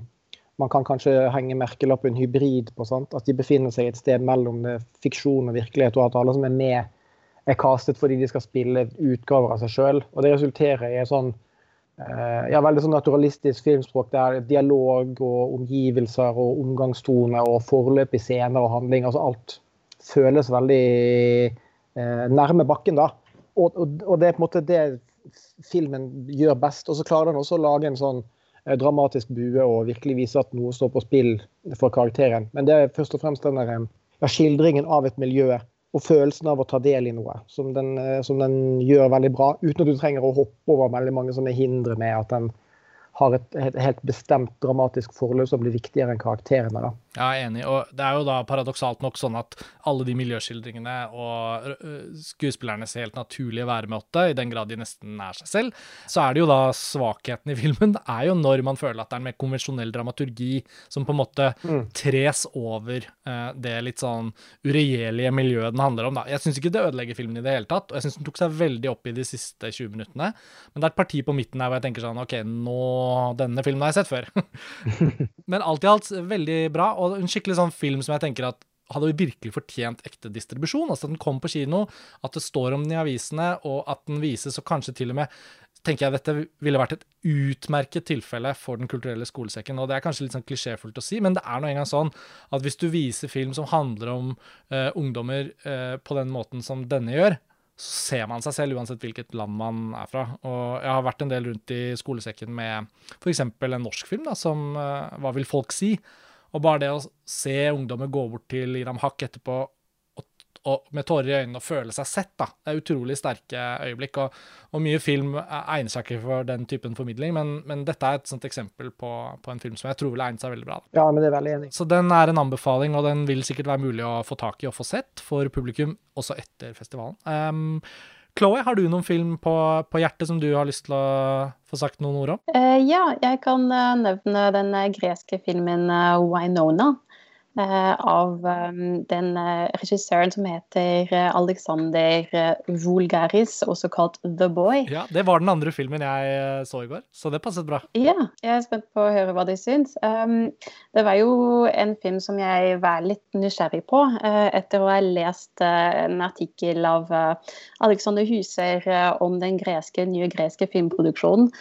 man 0.60 0.70
kan 0.70 0.84
kanskje 0.84 1.14
henge 1.32 1.56
merkelappen 1.56 2.18
hybrid 2.20 2.74
på. 2.76 2.86
Sant? 2.86 3.16
At 3.16 3.26
de 3.26 3.34
befinner 3.38 3.72
seg 3.72 3.90
et 3.90 4.00
sted 4.00 4.22
mellom 4.28 4.66
fiksjon 5.00 5.48
og 5.48 5.56
virkelighet, 5.56 5.96
og 5.96 6.10
at 6.10 6.18
alle 6.20 6.36
som 6.36 6.44
er 6.44 6.52
med, 6.52 6.96
er 7.50 7.56
castet 7.58 7.98
fordi 7.98 8.18
de 8.20 8.28
skal 8.30 8.44
spille 8.44 8.84
utgaver 9.00 9.56
av 9.56 9.62
seg 9.64 9.72
sjøl. 9.72 10.02
Og 10.12 10.26
det 10.26 10.34
resulterer 10.34 10.92
i 10.92 11.00
en 11.00 11.08
sånn 11.08 11.32
eh, 11.32 11.46
ja, 12.00 12.62
veldig 12.64 12.86
sånn 12.86 12.94
naturalistisk 12.96 13.66
filmspråk 13.66 14.14
der 14.14 14.38
dialog 14.48 15.18
og 15.20 15.56
omgivelser 15.58 16.38
og 16.40 16.62
omgangstone 16.62 17.42
og 17.44 17.60
forløp 17.68 18.16
i 18.16 18.22
scener 18.24 18.62
og 18.62 18.72
handling, 18.78 19.08
altså 19.08 19.26
alt 19.28 19.58
føles 20.00 20.48
veldig 20.54 20.86
eh, 21.52 22.26
nærme 22.32 22.64
bakken, 22.70 22.96
da. 23.02 23.10
Og, 23.60 23.76
og, 23.76 24.00
og, 24.06 24.16
det 24.22 24.30
er 24.30 24.38
på 24.38 24.40
en 24.40 24.46
måte 24.46 24.64
det 24.64 24.84
filmen 25.68 26.08
gjør 26.32 26.56
best. 26.62 26.88
Og 26.88 26.96
så 26.96 27.04
klarer 27.06 27.34
den 27.34 27.42
også 27.42 27.58
å 27.58 27.66
lage 27.66 27.90
en 27.90 28.00
sånn 28.00 28.24
Eh, 28.70 28.78
dramatisk 28.78 29.32
bue 29.34 29.64
og 29.64 29.88
virkelig 29.88 30.16
vise 30.20 30.40
at 30.42 30.52
noe 30.58 30.74
står 30.76 30.92
på 30.94 31.04
spill 31.06 31.32
for 31.80 31.94
karakteren. 31.94 32.50
Men 32.54 32.68
det 32.68 32.76
er 32.76 32.94
først 32.96 33.16
og 33.16 33.24
fremst 33.24 33.46
denne 33.46 33.66
ja, 33.66 34.28
skildringen 34.28 34.86
av 34.86 35.08
et 35.08 35.18
miljø 35.22 35.58
og 35.96 36.04
følelsen 36.06 36.50
av 36.52 36.62
å 36.62 36.68
ta 36.70 36.80
del 36.84 37.10
i 37.10 37.14
noe, 37.16 37.40
som 37.50 37.72
den, 37.74 37.96
eh, 37.98 38.22
som 38.26 38.42
den, 38.42 38.80
gjør 38.86 39.10
veldig 39.16 39.32
bra. 39.34 39.52
Uten 39.64 39.82
at 39.84 39.90
du 39.90 39.98
trenger 39.98 40.26
å 40.26 40.36
hoppe 40.36 40.74
over 40.76 40.92
veldig 40.94 41.14
mange 41.16 41.34
sånne 41.34 41.54
hindre 41.56 41.98
med 42.00 42.14
at 42.18 42.34
den 42.36 42.52
har 43.20 43.36
et, 43.36 43.48
et, 43.60 43.78
helt 43.80 44.02
bestemt 44.08 44.52
dramatisk 44.64 45.14
forløp 45.18 45.50
som 45.52 45.60
blir 45.62 45.74
viktigere 45.76 46.14
enn 46.14 46.22
karakterene. 46.22 46.82
da. 46.86 46.92
Ja, 47.18 47.28
jeg 47.36 47.44
er 47.44 47.50
enig. 47.50 47.64
Og 47.68 47.90
det 47.96 48.06
er 48.06 48.16
jo 48.16 48.26
da 48.28 48.38
paradoksalt 48.48 49.02
nok 49.04 49.18
sånn 49.20 49.36
at 49.40 49.58
alle 49.90 50.06
de 50.08 50.16
miljøskildringene 50.16 50.96
og 51.12 51.68
skuespillernes 52.24 52.96
helt 53.00 53.18
naturlige 53.18 53.68
væremåte, 53.68 54.30
i 54.30 54.38
den 54.38 54.54
grad 54.54 54.72
de 54.72 54.78
nesten 54.80 55.20
er 55.24 55.36
seg 55.36 55.50
selv, 55.52 55.82
så 56.08 56.24
er 56.24 56.36
det 56.36 56.44
jo 56.44 56.50
da 56.50 56.60
svakheten 56.76 57.52
i 57.52 57.58
filmen. 57.60 57.96
Det 57.98 58.04
er 58.08 58.30
jo 58.30 58.38
når 58.40 58.64
man 58.70 58.80
føler 58.80 59.04
at 59.04 59.12
det 59.12 59.18
er 59.18 59.24
en 59.24 59.28
mer 59.28 59.38
konvensjonell 59.42 59.92
dramaturgi 59.96 60.62
som 60.88 61.08
på 61.08 61.16
en 61.16 61.20
måte 61.20 61.50
mm. 61.64 61.84
tres 61.98 62.46
over 62.54 63.04
uh, 63.28 63.52
det 63.58 63.76
litt 63.84 64.04
sånn 64.04 64.32
uregjerlige 64.68 65.34
miljøet 65.36 65.76
den 65.76 65.84
handler 65.84 66.08
om. 66.08 66.22
da. 66.22 66.28
Jeg 66.30 66.46
syns 66.46 66.62
ikke 66.62 66.72
det 66.76 66.86
ødelegger 66.88 67.20
filmen 67.20 67.42
i 67.42 67.46
det 67.46 67.58
hele 67.58 67.70
tatt, 67.70 67.92
og 67.92 68.00
jeg 68.00 68.08
syns 68.08 68.20
den 68.22 68.30
tok 68.30 68.40
seg 68.40 68.56
veldig 68.62 68.94
opp 68.94 69.12
i 69.12 69.16
de 69.18 69.28
siste 69.28 69.74
20 69.74 69.92
minuttene. 69.98 70.32
Men 70.72 70.80
det 70.80 70.88
er 70.88 70.94
et 70.94 71.02
parti 71.02 71.26
på 71.26 71.36
midten 71.36 71.60
her 71.60 71.72
hvor 71.72 71.82
jeg 71.82 71.88
tenker 71.90 72.06
sånn 72.06 72.22
OK, 72.22 72.38
nå 72.48 72.80
Denne 73.40 73.64
filmen 73.66 73.86
har 73.86 73.94
jeg 73.94 74.02
sett 74.02 74.12
før. 74.12 74.28
Men 75.52 75.66
alt 75.66 75.86
i 75.86 75.92
alt 75.92 76.10
veldig 76.10 76.60
bra. 76.76 76.92
og 76.98 77.18
en 77.20 77.30
skikkelig 77.30 77.60
sånn 77.60 77.76
film 77.76 78.04
som 78.06 78.16
jeg 78.16 78.28
tenker 78.28 78.50
at 78.52 78.66
hadde 78.90 79.14
virkelig 79.14 79.54
fortjent 79.54 80.04
ekte 80.08 80.32
distribusjon. 80.34 80.90
Altså 80.90 81.08
at 81.08 81.14
den 81.14 81.22
kom 81.22 81.42
på 81.42 81.52
kino, 81.54 81.86
at 82.26 82.36
det 82.36 82.42
står 82.42 82.76
om 82.76 82.86
den 82.86 82.96
i 82.96 83.02
avisene, 83.02 83.52
og 83.70 83.84
at 83.92 84.02
den 84.10 84.22
vises, 84.24 84.58
og 84.58 84.66
kanskje 84.70 84.96
til 85.02 85.14
og 85.14 85.22
med 85.22 85.42
tenker 85.86 86.06
jeg 86.06 86.16
dette 86.18 86.34
ville 86.66 86.80
vært 86.82 86.98
et 86.98 87.06
utmerket 87.30 88.04
tilfelle 88.10 88.52
for 88.58 88.80
Den 88.82 88.90
kulturelle 88.92 89.28
skolesekken. 89.28 89.80
Og 89.80 89.88
det 89.88 89.96
er 89.96 90.04
kanskje 90.04 90.26
litt 90.26 90.36
sånn 90.36 90.48
klisjéfullt 90.48 91.00
å 91.00 91.04
si, 91.04 91.22
men 91.24 91.38
det 91.38 91.44
er 91.46 91.62
nå 91.62 91.70
engang 91.70 91.88
sånn 91.88 92.12
at 92.52 92.66
hvis 92.66 92.80
du 92.82 92.90
viser 92.92 93.32
film 93.32 93.54
som 93.56 93.70
handler 93.72 94.12
om 94.12 94.34
uh, 94.74 94.90
ungdommer 95.00 95.54
uh, 95.64 95.96
på 96.04 96.18
den 96.20 96.34
måten 96.34 96.66
som 96.66 96.84
denne 96.92 97.16
gjør, 97.16 97.38
så 97.80 97.92
ser 98.12 98.26
man 98.28 98.44
seg 98.44 98.56
selv 98.58 98.76
uansett 98.76 99.04
hvilket 99.04 99.36
land 99.38 99.56
man 99.56 99.94
er 99.96 100.10
fra. 100.12 100.26
Og 100.44 100.64
jeg 100.84 100.92
har 100.92 101.06
vært 101.06 101.24
en 101.24 101.32
del 101.32 101.46
rundt 101.48 101.72
i 101.72 101.82
skolesekken 102.00 102.52
med 102.56 102.90
f.eks. 103.22 103.40
en 103.46 103.78
norsk 103.86 104.10
film 104.10 104.26
da, 104.28 104.36
som 104.36 104.74
uh, 104.76 105.16
Hva 105.22 105.32
vil 105.38 105.48
folk 105.48 105.72
si? 105.76 105.94
Og 106.52 106.64
bare 106.66 106.82
det 106.84 106.90
å 106.92 107.02
se 107.30 107.56
ungdommer 107.72 108.12
gå 108.12 108.26
bort 108.32 108.50
til 108.52 108.76
Iram 108.80 109.00
Haq 109.00 109.24
etterpå 109.30 109.62
og, 110.68 110.90
med 110.96 111.06
tårer 111.08 111.30
i 111.30 111.36
øynene 111.42 111.60
og 111.60 111.64
føle 111.64 111.94
seg 111.96 112.08
sett. 112.10 112.32
da. 112.40 112.50
Det 112.52 112.74
er 112.74 112.82
utrolig 112.82 113.18
sterke 113.20 113.64
øyeblikk. 113.86 114.20
Og, 114.24 114.36
og 114.76 114.84
mye 114.84 115.00
film 115.04 115.38
egner 115.40 115.94
seg 115.94 116.06
ikke 116.06 116.20
for 116.26 116.48
den 116.48 116.68
typen 116.70 116.98
formidling, 116.98 117.34
men, 117.38 117.56
men 117.70 117.86
dette 117.88 118.06
er 118.06 118.20
et 118.20 118.30
sånt 118.30 118.46
eksempel 118.48 118.92
på, 118.92 119.14
på, 119.44 119.54
en 119.54 119.64
film 119.64 119.80
som 119.80 119.92
jeg 119.92 120.02
tror 120.02 120.14
vil 120.16 120.26
egne 120.28 120.42
seg 120.42 120.54
veldig 120.56 120.70
bra. 120.70 120.80
Ja, 120.98 121.08
men 121.10 121.24
det 121.24 121.32
er 121.32 121.38
veldig 121.38 121.56
enig. 121.58 121.74
Så 121.76 121.88
den 121.90 122.12
er 122.16 122.32
en 122.32 122.44
anbefaling, 122.44 122.98
og 122.98 123.08
den 123.08 123.26
vil 123.30 123.44
sikkert 123.48 123.72
være 123.72 123.86
mulig 123.88 124.06
å 124.06 124.20
få 124.28 124.38
tak 124.40 124.64
i 124.64 124.70
og 124.70 124.78
få 124.78 124.88
sett 124.88 125.24
for 125.24 125.50
publikum 125.54 125.98
også 126.20 126.38
etter 126.40 126.76
festivalen. 126.78 127.16
Um, 127.24 127.78
Chloé, 128.38 128.62
har 128.64 128.78
du 128.78 128.86
noen 128.88 129.04
film 129.04 129.34
på, 129.42 129.54
på, 129.90 130.00
hjertet 130.00 130.30
som 130.30 130.38
du 130.40 130.48
har 130.54 130.68
lyst 130.68 130.86
til 130.86 130.96
å 130.96 131.06
få 131.68 131.80
sagt 131.80 132.00
noen 132.04 132.20
ord 132.22 132.36
om? 132.36 132.42
Uh, 132.54 132.78
ja, 132.86 133.02
jeg 133.20 133.42
kan 133.44 133.66
uh, 133.72 133.98
nevne 134.00 134.46
den 134.56 134.70
uh, 134.76 134.86
greske 134.96 135.42
filmen 135.44 135.90
Winona. 136.30 136.94
Eh, 137.60 137.96
av 138.08 138.46
um, 138.46 139.02
den 139.10 139.34
eh, 139.38 139.66
regissøren 139.82 140.32
som 140.32 140.46
heter 140.48 141.10
eh, 141.12 141.30
Alexander 141.36 142.30
Vulgaris, 142.70 143.58
også 143.68 143.90
kalt 143.92 144.16
The 144.24 144.48
Boy. 144.48 144.86
Ja, 144.88 145.04
Det 145.12 145.26
var 145.28 145.42
den 145.44 145.52
andre 145.52 145.74
filmen 145.76 146.06
jeg 146.06 146.68
så 146.70 146.86
i 146.86 146.88
går, 146.88 147.02
så 147.12 147.32
det 147.34 147.42
passet 147.44 147.68
bra. 147.68 147.82
Ja, 148.00 148.16
jeg 148.46 148.54
er 148.54 148.64
spent 148.64 148.88
på 148.96 149.04
å 149.04 149.12
høre 149.12 149.36
hva 149.36 149.44
de 149.50 149.58
syns. 149.60 149.98
Um, 150.06 150.54
det 150.96 151.04
var 151.04 151.20
jo 151.20 151.66
en 151.68 151.98
film 152.00 152.22
som 152.24 152.40
jeg 152.40 152.80
var 152.86 153.04
litt 153.04 153.26
nysgjerrig 153.36 153.84
på 153.92 154.06
etter 154.24 154.80
å 154.80 154.88
ha 154.94 155.02
lest 155.04 155.64
en 155.66 156.24
artikkel 156.24 156.88
av 156.88 157.12
Alexander 157.84 158.28
Huser 158.30 158.86
om 159.24 159.40
den 159.42 159.60
greske, 159.60 160.06
nye 160.08 160.32
greske 160.32 160.70
filmproduksjonen. 160.72 161.52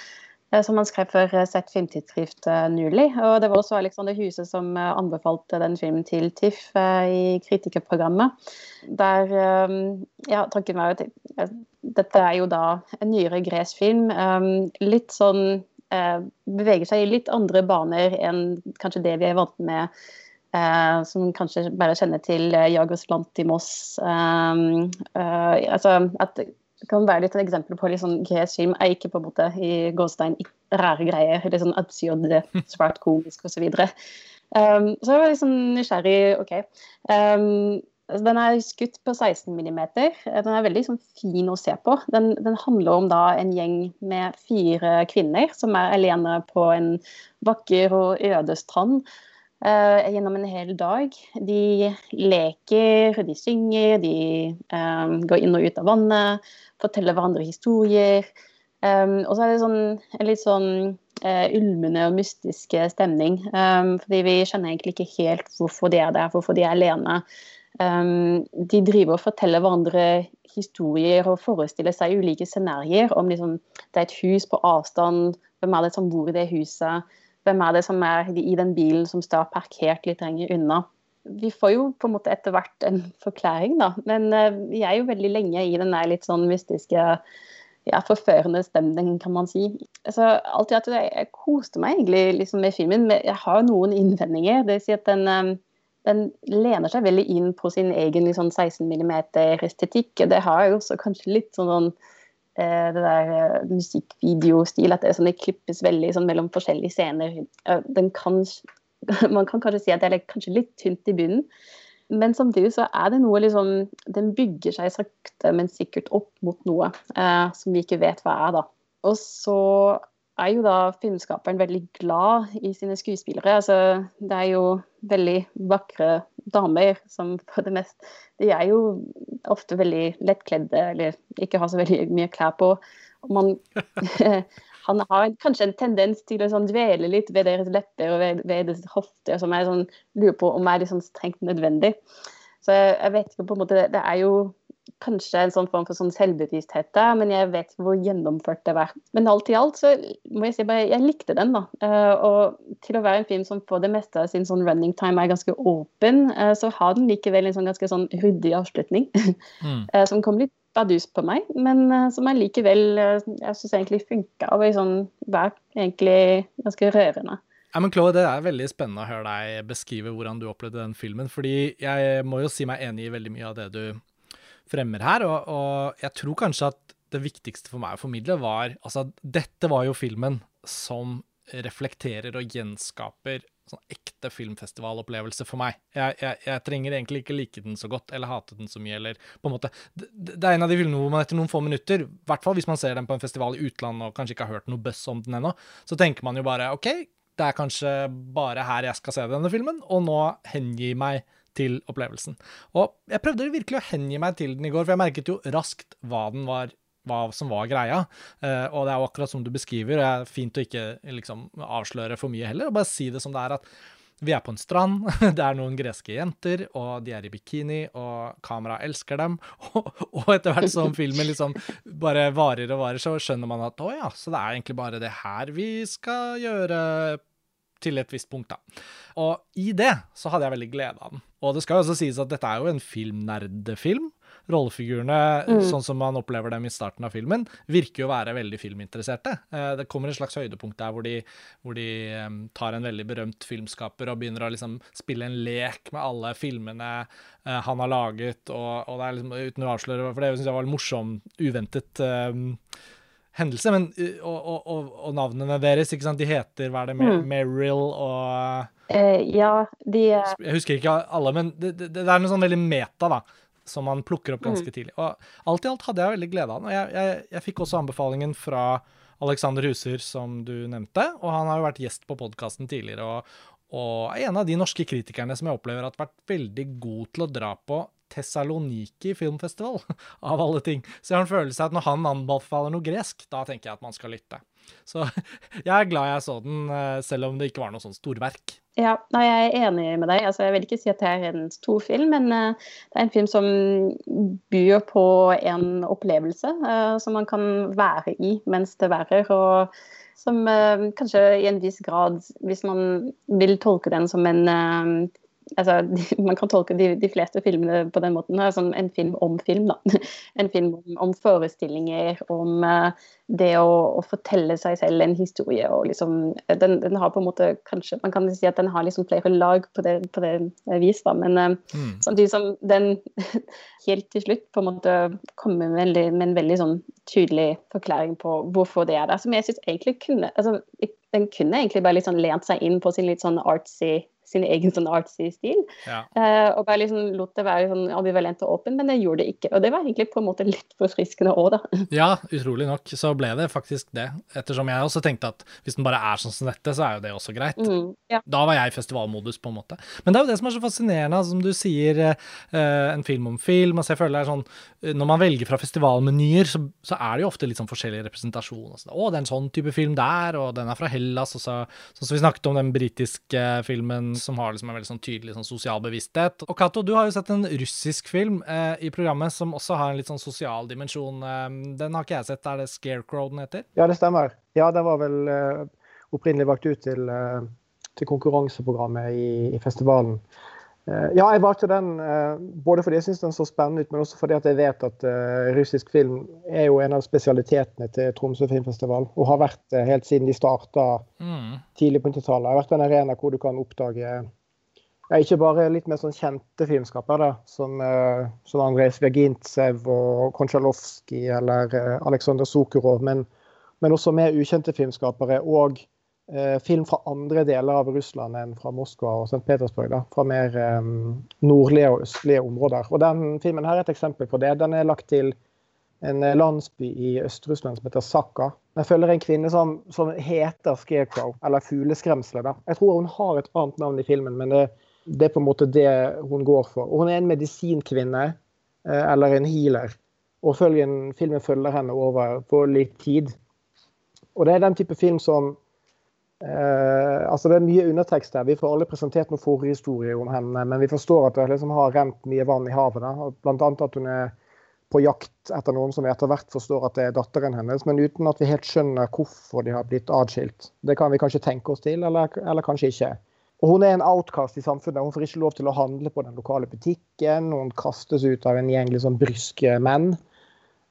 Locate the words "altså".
25.69-25.97, 90.05-90.37, 123.59-124.05, 178.85-179.07, 290.29-290.45, 305.57-305.81, 308.41-308.67, 330.35-330.61, 351.21-351.35, 353.79-353.95, 358.75-358.91, 437.29-437.49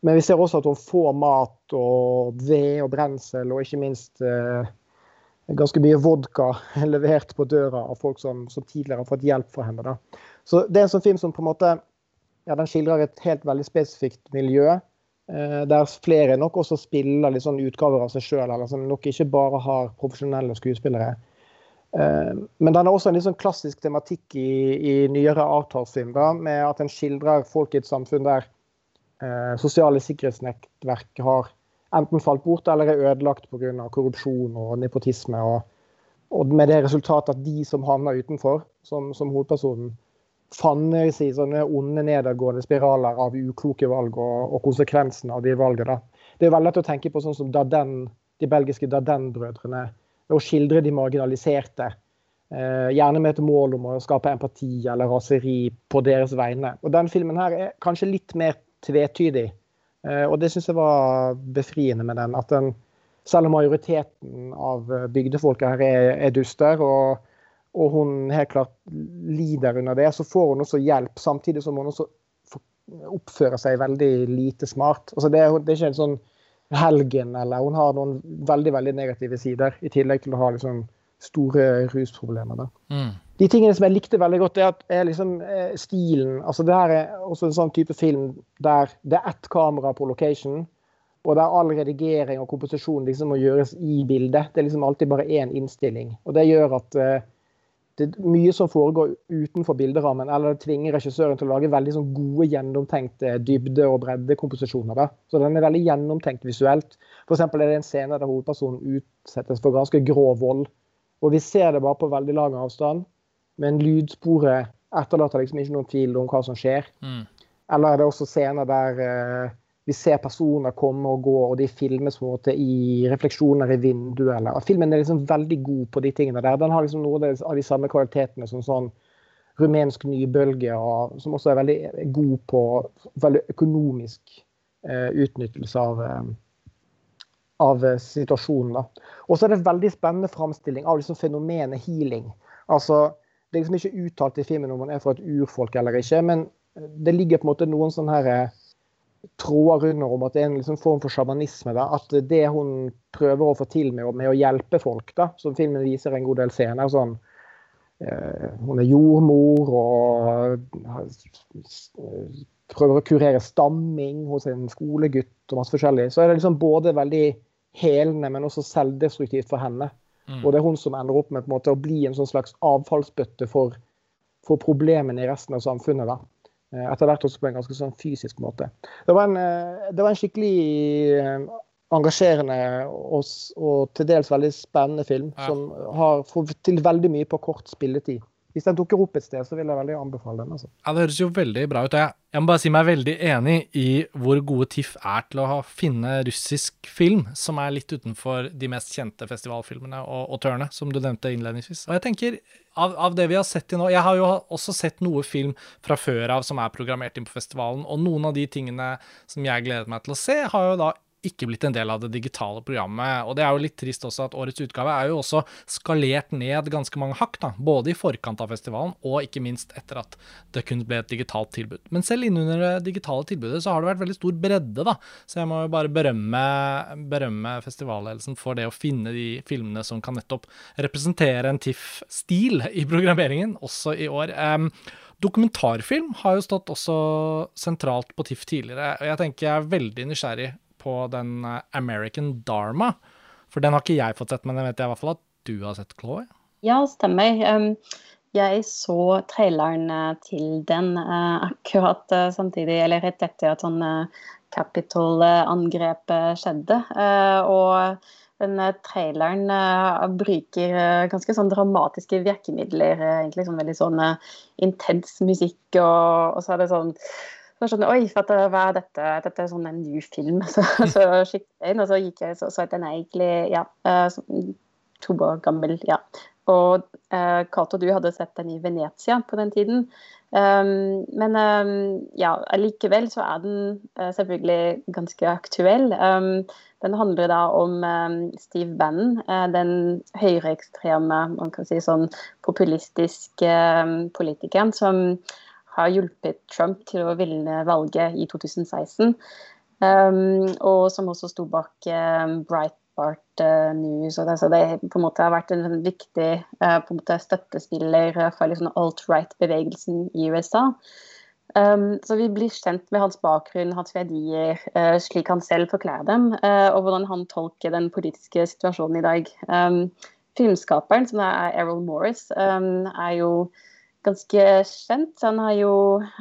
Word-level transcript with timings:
Men 0.05 0.17
vi 0.19 0.25
ser 0.25 0.39
også 0.39 0.59
at 0.59 0.67
hun 0.67 0.77
får 0.77 1.15
mat 1.17 1.75
og 1.75 2.43
ved 2.43 2.83
og 2.83 2.91
brensel, 2.93 3.49
og 3.53 3.63
ikke 3.63 3.79
minst 3.81 4.21
eh, 4.21 4.67
ganske 5.47 5.79
mye 5.79 5.99
vodka 6.03 6.51
levert 6.85 7.35
på 7.35 7.45
døra 7.47 7.83
av 7.87 7.99
folk 8.01 8.19
som, 8.19 8.47
som 8.49 8.63
tidligere 8.63 9.03
har 9.03 9.09
fått 9.09 9.23
hjelp 9.23 9.51
fra 9.53 9.67
henne. 9.69 9.85
Da. 9.85 10.21
Så 10.47 10.65
det 10.67 10.81
er 10.81 10.87
en 10.87 10.95
sånn 10.97 11.05
film 11.05 11.21
som 11.21 11.33
på 11.35 11.43
en 11.43 11.51
måte 11.51 11.77
ja, 12.47 12.55
den 12.55 12.67
skildrer 12.69 13.03
et 13.03 13.25
helt 13.25 13.45
veldig 13.47 13.65
spesifikt 13.67 14.21
miljø. 14.35 14.77
Eh, 15.31 15.61
der 15.67 15.89
flere 15.91 16.37
nok 16.39 16.59
også 16.61 16.77
spiller 16.79 17.33
litt 17.33 17.43
sånn 17.43 17.59
utgaver 17.59 18.05
av 18.05 18.13
seg 18.13 18.23
sjøl, 18.23 18.47
eller 18.47 18.69
som 18.71 18.85
nok 18.87 19.09
ikke 19.09 19.27
bare 19.31 19.59
har 19.63 19.89
profesjonelle 19.99 20.55
skuespillere. 20.55 21.15
Eh, 21.99 22.31
men 22.35 22.75
den 22.75 22.87
har 22.87 22.93
også 22.93 23.11
en 23.11 23.17
litt 23.17 23.27
sånn 23.27 23.39
klassisk 23.39 23.83
tematikk 23.83 24.37
i, 24.39 24.51
i 24.79 24.95
nyere 25.11 25.43
avtalsfilm, 25.43 26.15
med 26.43 26.63
at 26.63 26.79
den 26.79 26.91
skildrer 26.91 27.43
folk 27.47 27.75
i 27.75 27.81
et 27.81 27.89
samfunn 27.89 28.27
der 28.27 28.47
eh, 29.23 29.53
sosiale 29.59 29.99
sikkerhetsnettverk 30.03 31.23
har 31.27 31.51
enten 31.95 32.23
falt 32.23 32.43
bort 32.43 32.67
eller 32.67 32.89
er 32.91 33.11
ødelagt 33.11 33.49
pga. 33.49 33.71
korrupsjon 33.91 34.55
og 34.57 34.79
nepotisme. 34.79 35.41
Og, 35.43 35.61
og 36.31 36.47
med 36.47 36.67
det 36.67 36.83
resultatet 36.83 37.35
at 37.35 37.45
de 37.45 37.63
som 37.65 37.83
havner 37.87 38.19
utenfor, 38.19 38.65
som, 38.83 39.13
som 39.13 39.31
hovedpersonen, 39.31 39.93
fanner 40.55 41.09
seg 41.11 41.31
i 41.31 41.35
sånne 41.35 41.63
onde, 41.65 42.03
nedadgående 42.07 42.63
spiraler 42.63 43.19
av 43.19 43.35
ukloke 43.35 43.87
valg 43.91 44.15
og, 44.15 44.53
og 44.55 44.63
konsekvensene 44.63 45.35
av 45.35 45.43
de 45.43 45.55
valgene. 45.59 45.97
Det 46.39 46.47
er 46.47 46.53
veldig 46.53 46.69
lett 46.69 46.81
å 46.83 46.87
tenke 46.87 47.11
på 47.11 47.21
sånn 47.23 47.35
som 47.35 47.51
Darden, 47.51 48.05
de 48.39 48.47
belgiske 48.47 48.87
Darden-brødrene. 48.91 49.87
Å 50.27 50.39
skildre 50.43 50.83
de 50.83 50.91
marginaliserte. 50.91 51.89
Eh, 52.47 52.89
gjerne 52.95 53.19
med 53.19 53.35
et 53.35 53.43
mål 53.43 53.75
om 53.75 53.89
å 53.91 53.99
skape 54.03 54.31
empati 54.31 54.85
eller 54.87 55.09
raseri 55.11 55.67
på 55.91 56.01
deres 56.03 56.35
vegne. 56.35 56.77
Og 56.83 56.93
Den 56.95 57.11
filmen 57.11 57.39
her 57.39 57.55
er 57.55 57.73
kanskje 57.83 58.11
litt 58.11 58.35
mer 58.39 58.55
tvetydig. 58.87 59.49
Eh, 60.05 60.25
og 60.27 60.37
det 60.41 60.51
syns 60.53 60.69
jeg 60.69 60.77
var 60.77 61.39
befriende 61.55 62.05
med 62.05 62.19
den. 62.19 62.35
At 62.37 62.51
den, 62.53 62.73
selv 63.27 63.49
om 63.49 63.57
majoriteten 63.57 64.53
av 64.53 64.91
bygdefolket 65.13 65.73
her 65.73 65.87
er, 65.87 66.11
er 66.27 66.35
duster, 66.35 66.83
og 66.83 67.23
og 67.77 67.91
hun 67.93 68.31
helt 68.33 68.49
klart 68.49 68.71
lider 69.29 69.77
under 69.77 69.93
det, 69.95 70.09
så 70.15 70.23
får 70.25 70.47
hun 70.53 70.63
også 70.63 70.79
hjelp, 70.81 71.19
samtidig 71.19 71.63
som 71.63 71.77
hun 71.77 71.91
også 71.91 72.07
oppfører 73.11 73.59
seg 73.61 73.79
veldig 73.81 74.11
lite 74.31 74.69
smart. 74.69 75.11
Altså 75.15 75.29
det, 75.29 75.43
det 75.65 75.73
er 75.73 75.79
ikke 75.79 75.91
en 75.91 75.99
sånn 75.99 76.17
helgen, 76.77 77.35
eller 77.37 77.63
hun 77.63 77.77
har 77.77 77.93
noen 77.95 78.17
veldig 78.47 78.73
veldig 78.75 78.93
negative 78.97 79.39
sider, 79.39 79.75
i 79.85 79.91
tillegg 79.93 80.23
til 80.23 80.35
å 80.35 80.41
ha 80.41 80.51
liksom 80.55 80.85
store 81.23 81.67
rusproblemer. 81.91 82.65
Mm. 82.93 83.13
De 83.37 83.45
tingene 83.45 83.75
som 83.77 83.85
jeg 83.85 83.93
likte 83.93 84.17
veldig 84.17 84.39
godt, 84.41 84.57
er, 84.57 84.71
at, 84.73 84.79
er 84.89 85.05
liksom 85.05 85.35
eh, 85.45 85.75
stilen. 85.77 86.39
altså 86.41 86.65
Det 86.65 86.73
her 86.73 86.93
er 86.95 87.13
også 87.21 87.49
en 87.49 87.57
sånn 87.59 87.73
type 87.75 87.93
film 87.93 88.31
der 88.65 88.89
det 89.05 89.19
er 89.19 89.29
ett 89.29 89.49
kamera 89.53 89.93
på 89.93 90.07
location, 90.09 90.63
og 91.27 91.35
der 91.35 91.53
all 91.59 91.69
redigering 91.75 92.39
og 92.41 92.47
komposisjon 92.49 93.05
liksom 93.05 93.33
må 93.33 93.37
gjøres 93.37 93.75
i 93.77 94.03
bildet. 94.07 94.53
Det 94.53 94.61
er 94.61 94.69
liksom 94.69 94.85
alltid 94.87 95.11
bare 95.11 95.27
én 95.27 95.51
innstilling. 95.53 96.15
Og 96.25 96.33
det 96.37 96.47
gjør 96.47 96.77
at 96.79 96.97
uh, 96.97 97.25
det 97.97 98.07
er 98.07 98.29
mye 98.29 98.53
som 98.53 98.69
foregår 98.71 99.15
utenfor 99.33 99.75
bilderammen, 99.77 100.29
eller 100.29 100.53
det 100.53 100.61
tvinger 100.63 100.95
regissøren 100.95 101.37
til 101.37 101.49
å 101.49 101.55
lage 101.55 101.71
veldig 101.73 101.95
sånn 101.95 102.11
gode, 102.15 102.47
gjennomtenkte 102.51 103.35
dybde- 103.43 103.89
og 103.89 104.03
breddekomposisjoner. 104.05 104.97
Da. 104.97 105.07
Så 105.29 105.41
den 105.41 105.57
er 105.57 105.65
veldig 105.65 105.81
gjennomtenkt 105.83 106.45
visuelt. 106.47 106.97
For 107.27 107.41
er 107.41 107.53
det 107.59 107.69
en 107.75 107.85
scene 107.85 108.17
der 108.17 108.29
hovedpersonen 108.29 108.99
utsettes 108.99 109.61
for 109.63 109.75
ganske 109.75 110.01
grov 110.05 110.37
vold. 110.43 110.67
Og 111.25 111.33
vi 111.33 111.41
ser 111.41 111.73
det 111.73 111.81
bare 111.81 111.97
på 111.97 112.11
veldig 112.13 112.37
lang 112.37 112.57
avstand, 112.61 113.03
men 113.61 113.79
lydsporet 113.81 114.73
etterlater 114.97 115.43
liksom 115.43 115.61
ikke 115.61 115.75
noen 115.75 115.89
tvil 115.91 116.17
om 116.19 116.29
hva 116.31 116.41
som 116.45 116.57
skjer. 116.57 116.87
Mm. 117.03 117.23
Eller 117.75 117.93
er 117.93 117.99
det 117.99 118.07
også 118.07 118.27
scener 118.29 118.67
der 118.69 119.01
uh, 119.01 119.55
vi 119.87 119.95
ser 119.95 120.19
personer 120.19 120.75
komme 120.75 121.07
og 121.15 121.21
gå, 121.23 121.35
og 121.47 121.57
de 121.61 121.67
filmes 121.71 122.17
på 122.19 122.25
en 122.25 122.33
måte 122.33 122.51
i 122.51 123.07
refleksjoner 123.07 123.71
i 123.71 123.79
vinduet. 123.79 124.33
Eller. 124.35 124.57
Filmen 124.67 124.91
er 124.91 124.99
liksom 124.99 125.21
veldig 125.29 125.57
god 125.63 125.85
på 125.95 126.03
de 126.03 126.11
tingene 126.15 126.43
der. 126.43 126.57
Den 126.59 126.73
har 126.75 126.83
liksom 126.83 127.05
noen 127.05 127.29
av 127.31 127.55
de 127.55 127.63
samme 127.63 127.87
kvalitetene 127.91 128.49
som 128.51 128.63
sånn 128.65 128.89
rumensk 129.61 130.03
nybølge, 130.05 130.75
og, 130.75 131.15
som 131.23 131.37
også 131.37 131.53
er 131.53 131.59
veldig 131.61 131.77
god 132.17 132.35
på 132.51 132.63
veldig 133.23 133.45
økonomisk 133.55 134.19
uh, 134.89 135.07
utnyttelse 135.15 135.79
av, 135.81 136.03
eh, 136.03 136.27
av 137.63 137.87
situasjonen. 138.03 138.83
Og 139.31 139.39
så 139.39 139.47
er 139.47 139.55
det 139.55 139.63
veldig 139.65 139.93
spennende 139.95 140.29
framstilling 140.35 140.85
av 140.85 140.99
liksom 140.99 141.17
fenomenet 141.17 141.87
healing. 141.87 142.27
Altså, 142.67 143.15
det 143.51 143.57
er 143.57 143.63
liksom 143.63 143.77
ikke 143.79 144.05
uttalt 144.07 144.39
i 144.41 144.45
filmen 144.47 144.71
om 144.73 144.81
man 144.83 144.91
er 144.91 144.99
fra 145.03 145.13
et 145.15 145.23
urfolk 145.23 145.75
eller 145.79 145.95
ikke, 145.99 146.21
men 146.25 146.47
det 146.77 147.13
ligger 147.15 147.39
på 147.41 147.47
en 147.47 147.51
måte 147.53 147.67
noen 147.69 147.93
sånne 147.93 148.17
her, 148.17 148.27
eh, 148.33 148.63
tråder 149.41 149.91
under 149.91 150.13
om 150.13 150.25
at 150.27 150.35
det 150.35 150.43
er 150.43 150.49
en 150.49 150.57
liksom 150.59 150.77
form 150.79 150.99
for 151.03 151.11
sjamanisme. 151.11 151.73
At 151.73 152.13
det 152.29 152.43
hun 152.53 152.91
prøver 153.15 153.45
å 153.47 153.55
få 153.57 153.65
til 153.71 153.89
med, 153.95 154.11
med, 154.13 154.29
å 154.29 154.37
hjelpe 154.37 154.79
folk, 154.79 155.11
da, 155.17 155.31
som 155.41 155.55
filmen 155.57 155.83
viser 155.85 156.15
en 156.15 156.27
god 156.27 156.43
del 156.43 156.53
scener 156.53 156.91
sånn, 156.91 157.17
eh, 158.03 158.47
Hun 158.61 158.79
er 158.79 158.87
jordmor 158.87 159.73
og 159.81 160.67
prøver 162.73 162.99
å 162.99 163.05
kurere 163.07 163.41
stamming 163.43 164.25
hos 164.29 164.47
en 164.49 164.67
skolegutt 164.71 165.51
og 165.51 165.61
masse 165.61 165.73
forskjellig. 165.73 166.11
Så 166.13 166.21
er 166.21 166.29
det 166.29 166.39
liksom 166.39 166.59
både 166.61 166.95
veldig 166.95 167.25
helende, 167.77 168.29
men 168.29 168.45
også 168.47 168.63
selvdestruktivt 168.65 169.49
for 169.49 169.61
henne. 169.61 169.89
Mm. 170.27 170.41
Og 170.43 170.51
det 170.51 170.59
er 170.59 170.65
hun 170.65 170.79
som 170.79 170.95
ender 170.97 171.17
opp 171.17 171.29
med 171.31 171.45
på 171.45 171.51
en 171.51 171.55
måte, 171.57 171.73
å 171.73 171.79
bli 171.79 172.05
en 172.07 172.15
sånn 172.17 172.29
slags 172.29 172.55
avfallsbøtte 172.65 173.47
for, 173.51 173.77
for 174.45 174.59
problemene 174.61 175.23
i 175.23 175.29
resten 175.29 175.55
av 175.57 175.63
samfunnet. 175.65 176.09
da. 176.09 176.19
Eh, 176.75 176.83
etter 176.91 177.07
hvert 177.07 177.23
også 177.23 177.39
på 177.39 177.47
en 177.49 177.59
ganske 177.61 177.77
sånn 177.77 177.95
fysisk 178.01 178.41
måte. 178.43 178.67
Det 179.07 179.15
var 179.15 179.29
en, 179.29 179.37
eh, 179.39 179.91
det 179.95 180.03
var 180.03 180.11
en 180.11 180.19
skikkelig 180.19 180.55
eh, 181.15 181.45
engasjerende 181.95 182.57
og, 182.89 183.23
og, 183.55 183.93
til 183.95 184.09
dels 184.09 184.31
veldig 184.31 184.49
spennende 184.51 185.05
film, 185.07 185.29
ja. 185.37 185.47
som 185.47 185.69
har 185.95 186.25
fått 186.27 186.57
til 186.67 186.81
veldig 186.83 187.13
mye 187.13 187.29
på 187.29 187.39
kort 187.45 187.71
spilletid. 187.71 188.19
Hvis 188.57 188.65
den 188.65 188.77
dukker 188.79 188.97
opp 189.03 189.17
et 189.19 189.21
sted, 189.21 189.45
så 189.45 189.53
vil 189.53 189.69
jeg 189.69 189.77
veldig 189.77 189.93
anbefale 189.99 190.41
den. 190.41 190.55
Altså. 190.55 190.71
Ja, 190.81 190.93
Det 190.93 191.03
høres 191.03 191.19
jo 191.21 191.27
veldig 191.29 191.65
bra 191.69 191.83
ut. 191.85 191.93
Jeg, 191.93 192.15
jeg 192.33 192.41
må 192.41 192.49
bare 192.49 192.61
si 192.63 192.71
meg 192.73 192.87
veldig 192.87 193.13
enig 193.29 193.57
i 193.77 193.87
hvor 194.17 194.41
gode 194.49 194.65
TIFF 194.73 194.95
er 195.05 195.27
til 195.29 195.43
å 195.43 195.59
finne 195.61 196.15
russisk 196.25 196.89
film 196.89 197.27
som 197.37 197.61
er 197.61 197.75
litt 197.75 197.93
utenfor 197.93 198.49
de 198.49 198.69
mest 198.73 198.95
kjente 198.97 199.29
festivalfilmene 199.29 200.01
og 200.01 200.39
tørne, 200.41 200.71
som 200.73 200.89
du 200.89 200.97
nevnte 200.97 201.29
innledningsvis. 201.35 201.85
Og 201.85 201.99
jeg 201.99 202.05
tenker, 202.07 202.39
av, 202.73 202.97
av, 202.97 203.13
det 203.17 203.29
vi 203.29 203.37
har 203.37 203.45
sett 203.45 203.69
til 203.69 203.81
nå 203.81 203.87
Jeg 203.93 204.05
har 204.05 204.17
jo 204.17 204.25
også 204.53 204.73
sett 204.75 205.05
noe 205.05 205.21
film 205.25 205.53
fra 205.85 205.97
før 205.97 206.33
av 206.39 206.45
som 206.45 206.57
er 206.61 206.73
programmert 206.73 207.17
inn 207.17 207.29
på 207.29 207.37
festivalen, 207.37 207.85
og 207.85 208.01
noen 208.01 208.31
av 208.31 208.37
de 208.37 208.47
tingene 208.49 208.95
som 209.29 209.45
jeg 209.45 209.69
gleder 209.69 209.89
meg 209.89 210.05
til 210.05 210.17
å 210.17 210.19
se, 210.19 210.41
har 210.49 210.71
jo 210.71 210.79
da 210.81 210.95
ikke 211.25 211.47
blitt 211.49 211.65
en 211.65 211.73
del 211.75 211.89
av 211.89 212.01
det 212.03 212.11
digitale 212.13 212.61
programmet. 212.65 213.25
Og 213.27 213.35
det 213.37 213.43
er 213.45 213.53
jo 213.53 213.61
litt 213.63 213.77
trist 213.79 214.05
også 214.07 214.27
at 214.27 214.35
årets 214.37 214.61
utgave 214.63 214.93
er 214.93 215.09
jo 215.11 215.19
også 215.21 215.41
skalert 215.69 216.33
ned 216.35 216.69
ganske 216.73 217.01
mange 217.01 217.17
hakk, 217.19 217.39
da. 217.41 217.51
Både 217.57 217.91
i 217.91 217.97
forkant 217.97 218.41
av 218.43 218.51
festivalen 218.53 218.93
og 219.01 219.25
ikke 219.25 219.41
minst 219.43 219.73
etter 219.79 220.01
at 220.03 220.17
det 220.55 220.65
kun 220.67 220.83
ble 220.87 221.01
et 221.01 221.09
digitalt 221.11 221.51
tilbud. 221.57 221.81
Men 221.93 222.05
selv 222.05 222.27
innunder 222.27 222.61
det 222.61 222.91
digitale 222.91 223.25
tilbudet 223.29 223.63
så 223.63 223.73
har 223.73 223.83
det 223.83 223.91
vært 223.91 224.03
veldig 224.03 224.17
stor 224.19 224.37
bredde, 224.45 224.85
da. 224.87 224.97
Så 225.25 225.41
jeg 225.41 225.49
må 225.49 225.63
jo 225.63 225.73
bare 225.73 225.91
berømme, 225.93 226.43
berømme 227.09 227.57
festivalledelsen 227.65 228.37
for 228.39 228.59
det 228.59 228.69
å 228.69 228.75
finne 228.75 229.15
de 229.15 229.27
filmene 229.47 229.83
som 229.87 230.03
kan 230.03 230.17
nettopp 230.17 230.47
representere 230.85 231.49
en 231.49 231.61
TIFF-stil 231.61 232.69
i 232.71 232.85
programmeringen, 232.89 233.57
også 233.65 233.97
i 233.97 234.09
år. 234.11 234.35
Um, 234.37 234.71
Dokumentarfilm 235.23 236.11
har 236.19 236.35
jo 236.37 236.45
stått 236.45 236.69
også 236.69 236.95
sentralt 237.57 238.11
på 238.13 238.25
TIFF 238.27 238.43
tidligere, 238.45 238.91
og 238.99 239.07
jeg 239.09 239.19
tenker 239.23 239.47
jeg 239.47 239.53
er 239.55 239.69
veldig 239.71 240.05
nysgjerrig 240.11 240.49
på 240.87 240.97
den 241.11 241.45
eh, 241.45 241.61
American 241.77 242.41
Dharma. 242.47 242.93
For 243.51 243.63
den 243.63 243.75
har 243.75 243.83
ikke 243.83 243.99
jeg 243.99 244.17
fått 244.17 244.33
sett, 244.33 244.45
men 244.47 244.59
den 244.59 244.67
vet 244.69 244.79
jeg 244.79 244.87
i 244.87 244.93
hvert 244.93 245.03
fall 245.03 245.15
at 245.17 245.23
du 245.47 245.55
har 245.63 245.77
sett, 245.77 245.95
Chloé? 245.99 246.25
Ja, 246.65 246.81
stemmer. 246.89 247.43
Jeg 248.35 248.63
så 248.67 249.21
traileren 249.31 249.87
eh, 249.93 250.13
til 250.25 250.61
den 250.67 250.95
uh, 250.99 251.47
akkurat 251.47 252.11
samtidig, 252.35 252.81
eller 252.83 253.03
rett 253.03 253.23
etter 253.25 253.53
at 253.53 253.63
sånn 253.65 253.81
Capitol-angrepet 254.55 256.39
skjedde. 256.39 256.77
og 257.51 258.05
den 258.39 258.61
traileren 258.85 259.43
bruker 260.15 261.09
ganske 261.11 261.35
sånn 261.35 261.51
dramatiske 261.51 262.21
virkemidler. 262.23 263.01
egentlig 263.25 263.43
sånn 263.43 263.59
Veldig 263.59 263.75
sånn 263.75 263.99
intens 264.63 265.17
musikk, 265.19 265.59
og, 265.75 266.37
og 266.37 266.45
så 266.45 266.55
er 266.55 266.63
det 266.63 266.69
sånn 266.71 266.93
så 267.57 267.65
jeg 267.65 267.71
skjønner, 267.71 267.89
Oi, 267.89 268.05
for 268.13 268.49
hva 268.53 268.63
er 268.69 268.75
dette? 268.77 269.11
Dette 269.25 269.41
er 269.41 269.49
sånn 269.49 269.65
en 269.65 269.79
ny 269.81 270.01
film. 270.05 270.43
Så, 270.53 270.61
så 270.93 271.05
jeg 271.25 271.41
inn, 271.65 271.81
og 271.81 271.89
så 271.89 271.97
gikk 271.97 272.21
jeg 272.21 272.37
så, 272.37 272.51
så 272.53 272.67
at 272.67 272.73
den 272.75 272.85
er 272.85 272.99
egentlig 272.99 273.31
ja, 273.49 273.63
eh, 273.89 274.19
to 275.01 275.15
år 275.25 275.41
gammel. 275.45 275.79
ja. 275.89 275.97
Og 276.47 276.85
uh, 277.11 277.41
Cato, 277.51 277.75
du 277.75 277.89
hadde 277.91 278.13
sett 278.15 278.31
den 278.39 278.53
i 278.53 278.61
Venezia 278.63 279.17
på 279.27 279.35
den 279.39 279.51
tiden. 279.51 279.81
Um, 280.31 281.03
men 281.15 281.35
um, 281.39 281.73
ja, 282.19 282.33
likevel 282.59 283.09
så 283.11 283.25
er 283.25 283.41
den 283.43 283.57
uh, 283.99 284.11
selvfølgelig 284.15 284.93
ganske 284.95 285.27
aktuell. 285.27 285.91
Um, 285.91 286.45
den 286.85 286.95
handler 286.95 287.27
da 287.31 287.41
om 287.57 287.81
Steve 288.39 288.77
Bannon, 288.79 289.17
uh, 289.27 289.47
den 289.51 289.73
høyreekstreme, 290.21 291.19
man 291.35 291.51
kan 291.51 291.67
si 291.67 291.81
sånn 291.83 292.07
populistiske 292.47 293.57
politikeren 294.15 294.71
som 294.75 295.17
har 295.77 295.93
hjulpet 295.93 296.41
Trump 296.51 296.83
til 296.89 297.05
å 297.05 297.15
vinne 297.19 297.63
valget 297.67 298.17
i 298.17 298.27
2016. 298.29 299.15
Um, 299.77 300.47
og 300.65 300.87
som 300.89 301.09
også 301.11 301.29
sto 301.29 301.45
bak 301.49 301.85
um, 301.85 302.39
Breitbart 302.49 303.43
uh, 303.43 303.73
News. 303.77 304.17
Og 304.17 304.29
det, 304.29 304.39
så 304.41 304.49
det 304.53 304.63
på 304.81 304.97
en 304.97 305.05
måte 305.05 305.25
har 305.25 305.35
vært 305.35 305.53
en 305.53 305.83
viktig 305.85 306.31
uh, 306.63 306.79
en 306.79 306.97
måte 306.97 307.19
støttespiller 307.21 308.17
for 308.37 308.49
liksom 308.49 308.73
alt-right-bevegelsen 308.73 310.07
i 310.17 310.31
USA. 310.33 310.71
Um, 311.55 311.95
så 312.03 312.17
vi 312.19 312.27
blir 312.29 312.51
kjent 312.51 312.83
med 312.91 313.01
hans 313.01 313.17
bakgrunn, 313.23 313.71
hans 313.77 313.95
verdier, 313.95 314.59
uh, 314.75 314.97
slik 315.01 315.29
han 315.31 315.41
selv 315.41 315.71
forklarer 315.71 316.05
dem, 316.09 316.33
uh, 316.43 316.69
og 316.73 316.83
hvordan 316.85 317.07
han 317.07 317.23
tolker 317.31 317.71
den 317.73 317.87
politiske 317.93 318.43
situasjonen 318.51 318.99
i 318.99 319.05
dag. 319.05 319.31
Um, 319.47 319.79
filmskaperen, 320.37 321.07
som 321.09 321.23
er 321.23 321.55
Errol 321.57 321.81
Morris, 321.85 322.27
um, 322.35 322.85
er 322.91 323.15
jo 323.21 323.31
ganske 324.05 324.43
kjent. 324.69 325.15
Han 325.23 325.39
har 325.41 325.53
jo 325.57 325.73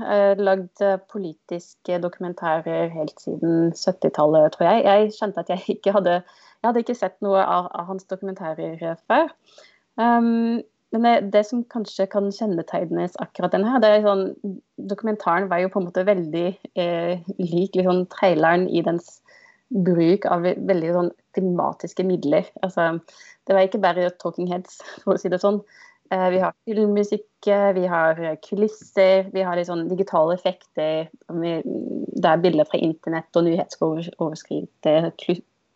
eh, 0.04 0.38
lagd 0.38 0.82
eh, 0.84 0.98
politiske 1.12 1.98
dokumentarer 2.02 2.88
helt 2.94 3.20
siden 3.22 3.72
70-tallet, 3.72 4.54
tror 4.54 4.68
jeg. 4.70 4.84
Jeg 4.86 5.12
kjente 5.18 5.44
at 5.44 5.52
jeg 5.52 5.64
ikke 5.76 5.96
hadde 5.96 6.20
Jeg 6.20 6.70
hadde 6.70 6.80
ikke 6.82 6.98
sett 6.98 7.18
noe 7.22 7.42
av, 7.44 7.68
av 7.76 7.90
hans 7.92 8.08
dokumentarer 8.10 8.80
eh, 8.80 8.96
før. 9.06 9.28
Um, 9.96 10.62
men 10.94 11.04
det, 11.04 11.14
det, 11.34 11.42
som 11.48 11.64
kanskje 11.72 12.06
kan 12.10 12.30
kjennetegnes 12.32 13.16
akkurat 13.22 13.52
denne 13.52 13.70
her, 13.70 13.82
det 13.82 13.90
er 13.90 14.04
sånn 14.06 14.26
Dokumentaren 14.90 15.48
var 15.50 15.60
jo 15.62 15.70
på 15.72 15.80
en 15.80 15.88
måte 15.88 16.04
veldig 16.06 16.48
eh, 16.78 17.22
lik 17.40 17.76
liksom, 17.76 18.04
traileren 18.12 18.68
i 18.68 18.82
dens 18.86 19.18
bruk 19.68 20.28
av 20.30 20.44
veldig 20.46 20.92
sånn 20.94 21.10
tematiske 21.34 22.04
midler. 22.06 22.46
Altså, 22.62 23.00
det 23.46 23.56
var 23.56 23.66
ikke 23.66 23.82
bare 23.82 24.12
talking 24.22 24.46
heads, 24.50 24.78
for 25.02 25.16
å 25.16 25.20
si 25.20 25.32
det 25.32 25.40
sånn. 25.42 25.58
Eh, 26.10 26.28
vi 26.30 26.38
har 26.38 26.52
filmmusikk, 26.64 27.46
eh, 27.46 27.72
vi 27.72 27.86
har 27.86 28.20
eh, 28.20 28.36
kulisser, 28.48 29.30
vi 29.32 29.42
har 29.42 29.56
litt 29.58 29.68
sånn 29.68 29.88
digitale 29.90 30.36
effekter. 30.36 31.08
Det 31.26 32.30
er 32.30 32.42
bilder 32.42 32.68
fra 32.68 32.78
internett 32.78 33.38
og 33.38 33.46
nyhetsoverskrifter 33.48 35.10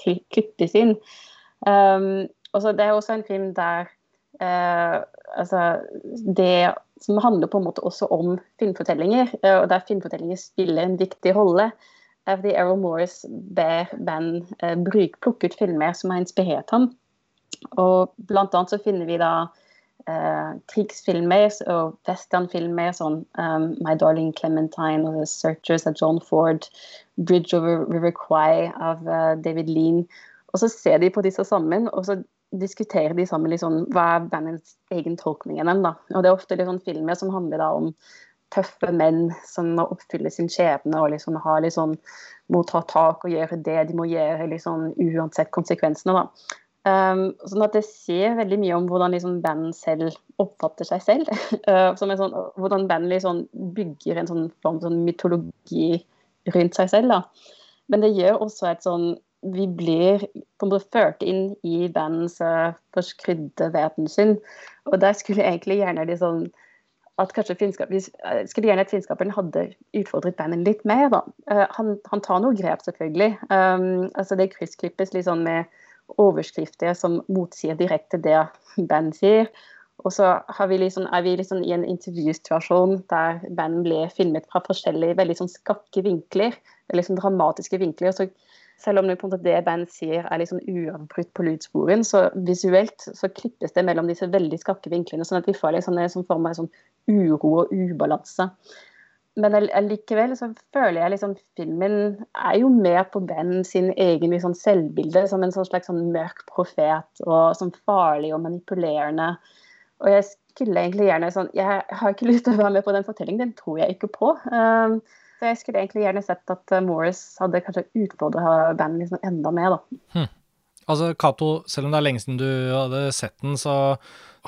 klippes 0.00 0.76
inn. 0.78 0.94
Um, 1.66 2.28
Det 2.50 2.82
er 2.82 2.92
også 2.92 3.14
en 3.14 3.22
film 3.22 3.50
der 3.54 3.86
uh, 4.42 5.02
altså 5.36 5.84
det 6.34 6.74
som 6.98 7.20
handler 7.22 7.46
på 7.46 7.60
en 7.60 7.66
måte 7.68 7.84
også 7.86 8.08
om 8.10 8.40
filmfortellinger, 8.58 9.30
og 9.60 9.68
der 9.70 9.84
filmfortellinger 9.86 10.36
spiller 10.36 10.82
en 10.82 10.98
viktig 10.98 11.34
rolle. 11.36 11.70
Fordi 12.26 12.52
Errol 12.52 12.80
Morris 12.80 13.24
ber 13.30 13.88
band 13.96 14.50
plukke 15.20 15.46
ut 15.46 15.56
filmer 15.58 15.92
som 15.92 16.10
har 16.10 16.20
inspirert 16.20 16.70
ham. 16.74 16.90
Og 17.78 18.12
blant 18.28 18.54
annet 18.54 18.74
så 18.74 18.80
finner 18.82 19.06
vi 19.06 19.16
da 19.20 19.48
eh, 20.08 20.50
krigsfilmer 20.72 21.50
og 21.72 21.96
westernfilmer 22.08 22.92
som 22.96 23.20
um, 23.38 23.68
My 23.84 23.96
Darling 24.00 24.32
Clementine 24.38 25.08
og 25.08 25.18
The 25.18 25.26
Searchers 25.26 25.86
av 25.86 25.96
John 26.00 26.20
Ford, 26.20 26.68
Bridge 27.16 27.56
over 27.56 27.84
River 27.90 28.14
Quay 28.16 28.70
av 28.76 29.04
uh, 29.08 29.36
David 29.44 29.68
Lean. 29.68 30.04
Og 30.52 30.62
så 30.62 30.68
ser 30.68 30.98
de 30.98 31.10
på 31.10 31.22
disse 31.22 31.44
sammen, 31.44 31.88
og 31.92 32.06
så 32.06 32.20
diskuterer 32.60 33.14
de 33.14 33.26
sammen 33.26 33.52
liksom, 33.52 33.84
hva 33.94 34.06
er 34.16 34.26
bandets 34.32 34.74
egen 34.94 35.16
tolkning 35.18 35.60
av 35.62 35.70
dem. 35.70 35.84
da. 35.86 35.94
Og 36.14 36.22
Det 36.22 36.30
er 36.30 36.38
ofte 36.38 36.58
liksom 36.58 36.80
filmer 36.86 37.18
som 37.18 37.30
handler 37.34 37.62
da 37.62 37.70
om 37.76 37.92
tøffe 38.50 38.90
menn 38.90 39.28
som 39.46 39.74
må 39.76 39.86
oppfylle 39.94 40.30
sin 40.34 40.48
skjebne 40.50 40.98
og 40.98 41.12
liksom 41.12 41.38
har 41.44 41.62
liksom, 41.62 41.94
må 42.50 42.64
ta 42.66 42.82
tak 42.90 43.22
og 43.24 43.30
gjøre 43.30 43.60
det 43.62 43.84
de 43.90 43.94
må 43.94 44.08
gjøre 44.10 44.48
liksom, 44.50 44.90
uansett 44.98 45.52
konsekvensene. 45.54 46.16
da. 46.18 46.58
Um, 46.90 47.22
sånn 47.46 47.64
at 47.66 47.74
Det 47.76 47.82
sier 47.86 48.36
veldig 48.38 48.58
mye 48.62 48.76
om 48.78 48.86
hvordan 48.90 49.14
liksom 49.14 49.40
band 49.44 49.74
selv 49.76 50.14
oppfatter 50.42 50.88
seg 50.88 51.06
selv. 51.06 51.32
Uh, 51.70 51.92
sånn, 51.98 52.34
hvordan 52.58 52.86
band 52.90 53.10
liksom 53.12 53.44
bygger 53.76 54.18
en 54.20 54.30
sånn 54.30 54.46
form 54.64 54.80
sånn 54.82 55.02
mytologi 55.06 56.00
rundt 56.54 56.78
seg 56.78 56.90
selv. 56.92 57.12
Da. 57.12 57.50
Men 57.92 58.04
det 58.04 58.14
gjør 58.16 58.40
også 58.46 58.70
et 58.70 58.86
sånn 58.86 59.12
Vi 59.40 59.64
blir 59.72 60.20
på 60.60 60.66
en 60.66 60.68
måte 60.68 60.88
ført 60.92 61.22
inn 61.24 61.54
i 61.64 61.86
bandens 61.88 62.34
uh, 62.44 62.74
forskrydde 62.92 63.70
verdenssyn. 63.72 64.34
Og 64.90 64.98
der 65.00 65.14
skulle 65.16 65.46
egentlig 65.46 65.78
gjerne 65.80 66.04
liksom 66.10 66.42
at 67.20 67.32
kanskje 67.36 67.56
uh, 67.56 68.42
skulle 68.48 68.68
gjerne 68.68 68.84
at 68.84 68.92
finskaperen 68.92 69.32
hadde 69.32 69.70
utfordret 69.96 70.36
bandet 70.36 70.66
litt 70.68 70.84
mer. 70.84 71.08
da. 71.12 71.22
Uh, 71.50 71.66
han, 71.76 71.94
han, 72.12 72.20
tar 72.20 72.42
noe 72.44 72.56
grep, 72.56 72.84
selvfølgelig. 72.84 73.38
Um, 73.48 74.10
altså 74.14 74.36
Det 74.36 74.50
kryssklippes 74.54 75.14
litt 75.16 75.28
sånn 75.28 75.44
med 75.46 75.64
overskrifter 76.18 76.94
som 76.98 77.20
motsier 77.28 77.78
direkte 77.78 78.20
det 78.22 78.40
Ben 78.90 79.12
sier. 79.16 79.50
Og 80.00 80.14
så 80.16 80.30
vi 80.70 80.78
liksom, 80.80 81.06
er 81.12 81.22
vi 81.26 81.34
liksom 81.36 81.60
i 81.64 81.74
en 81.76 81.84
intervjusituasjon 81.84 83.02
der 83.12 83.42
Ben 83.56 83.82
blir 83.84 84.08
filmet 84.16 84.46
fra 84.48 84.62
forskjellige 84.64 85.18
veldig 85.18 85.36
sånn 85.42 85.52
skakke 85.52 86.04
vinkler. 86.06 86.56
liksom 86.92 87.18
dramatiske 87.20 87.78
vinkler. 87.78 88.12
Så 88.16 88.26
selv 88.80 89.02
om 89.02 89.08
det, 89.08 89.18
det 89.44 89.58
Ben 89.66 89.84
sier 89.92 90.24
er 90.24 90.40
liksom 90.40 90.62
uavbrutt 90.64 91.32
på 91.36 91.44
lydsporen, 91.44 92.04
så 92.04 92.30
visuelt 92.48 93.04
så 93.04 93.28
klippes 93.28 93.76
det 93.76 93.84
mellom 93.84 94.08
disse 94.08 94.26
veldig 94.26 94.58
skakke 94.62 94.90
vinklene, 94.90 95.24
sånn 95.24 95.42
at 95.42 95.48
vi 95.48 95.56
får 95.56 95.76
liksom 95.76 95.98
en 95.98 96.08
sånn 96.08 96.26
form 96.28 96.48
av 96.48 96.56
sånn 96.56 96.72
uro 97.10 97.52
og 97.60 97.74
ubalanse 97.74 98.48
men 99.42 99.88
likevel 99.88 100.34
så 100.38 100.50
føler 100.74 101.00
jeg 101.02 101.14
liksom 101.14 101.36
filmen 101.58 101.94
er 102.38 102.58
jo 102.60 102.70
mer 102.72 103.04
på 103.12 103.22
Ben 103.26 103.64
sin 103.66 103.90
egen 103.96 104.34
liksom, 104.34 104.54
selvbilde 104.56 105.26
som 105.30 105.44
en 105.44 105.54
sånn 105.54 105.68
slags 105.68 105.90
sånn 105.90 106.10
mørk 106.14 106.44
profet 106.50 107.24
og 107.26 107.56
som 107.58 107.72
farlig 107.86 108.34
og 108.36 108.44
manipulerende. 108.46 109.32
Og 110.00 110.12
jeg 110.12 110.26
skulle 110.30 110.82
egentlig 110.82 111.10
gjerne 111.10 111.30
sånn 111.34 111.50
Jeg 111.56 111.82
har 111.88 112.14
ikke 112.14 112.28
lyst 112.32 112.46
til 112.46 112.56
å 112.56 112.62
være 112.62 112.74
med 112.78 112.86
på 112.86 112.94
den 112.96 113.06
fortellingen, 113.06 113.42
den 113.44 113.56
tror 113.58 113.80
jeg 113.82 113.96
ikke 113.96 114.12
på. 114.16 114.34
Um, 114.50 115.00
så 115.40 115.52
jeg 115.52 115.62
skulle 115.62 115.80
egentlig 115.80 116.04
gjerne 116.04 116.24
sett 116.24 116.52
at 116.52 116.76
uh, 116.76 116.82
Morris 116.84 117.22
hadde 117.40 117.62
kanskje 117.64 117.86
utfordra 118.02 118.74
Ben 118.76 118.98
liksom 119.00 119.22
enda 119.26 119.52
mer, 119.56 119.78
da. 119.78 120.00
Hm. 120.18 120.28
Altså, 120.90 121.12
Cato, 121.14 121.52
selv 121.70 121.88
om 121.88 121.94
det 121.94 122.00
er 122.00 122.06
lenge 122.08 122.22
siden 122.22 122.40
du 122.40 122.48
hadde 122.74 123.06
sett 123.14 123.36
den, 123.44 123.56
så 123.60 123.74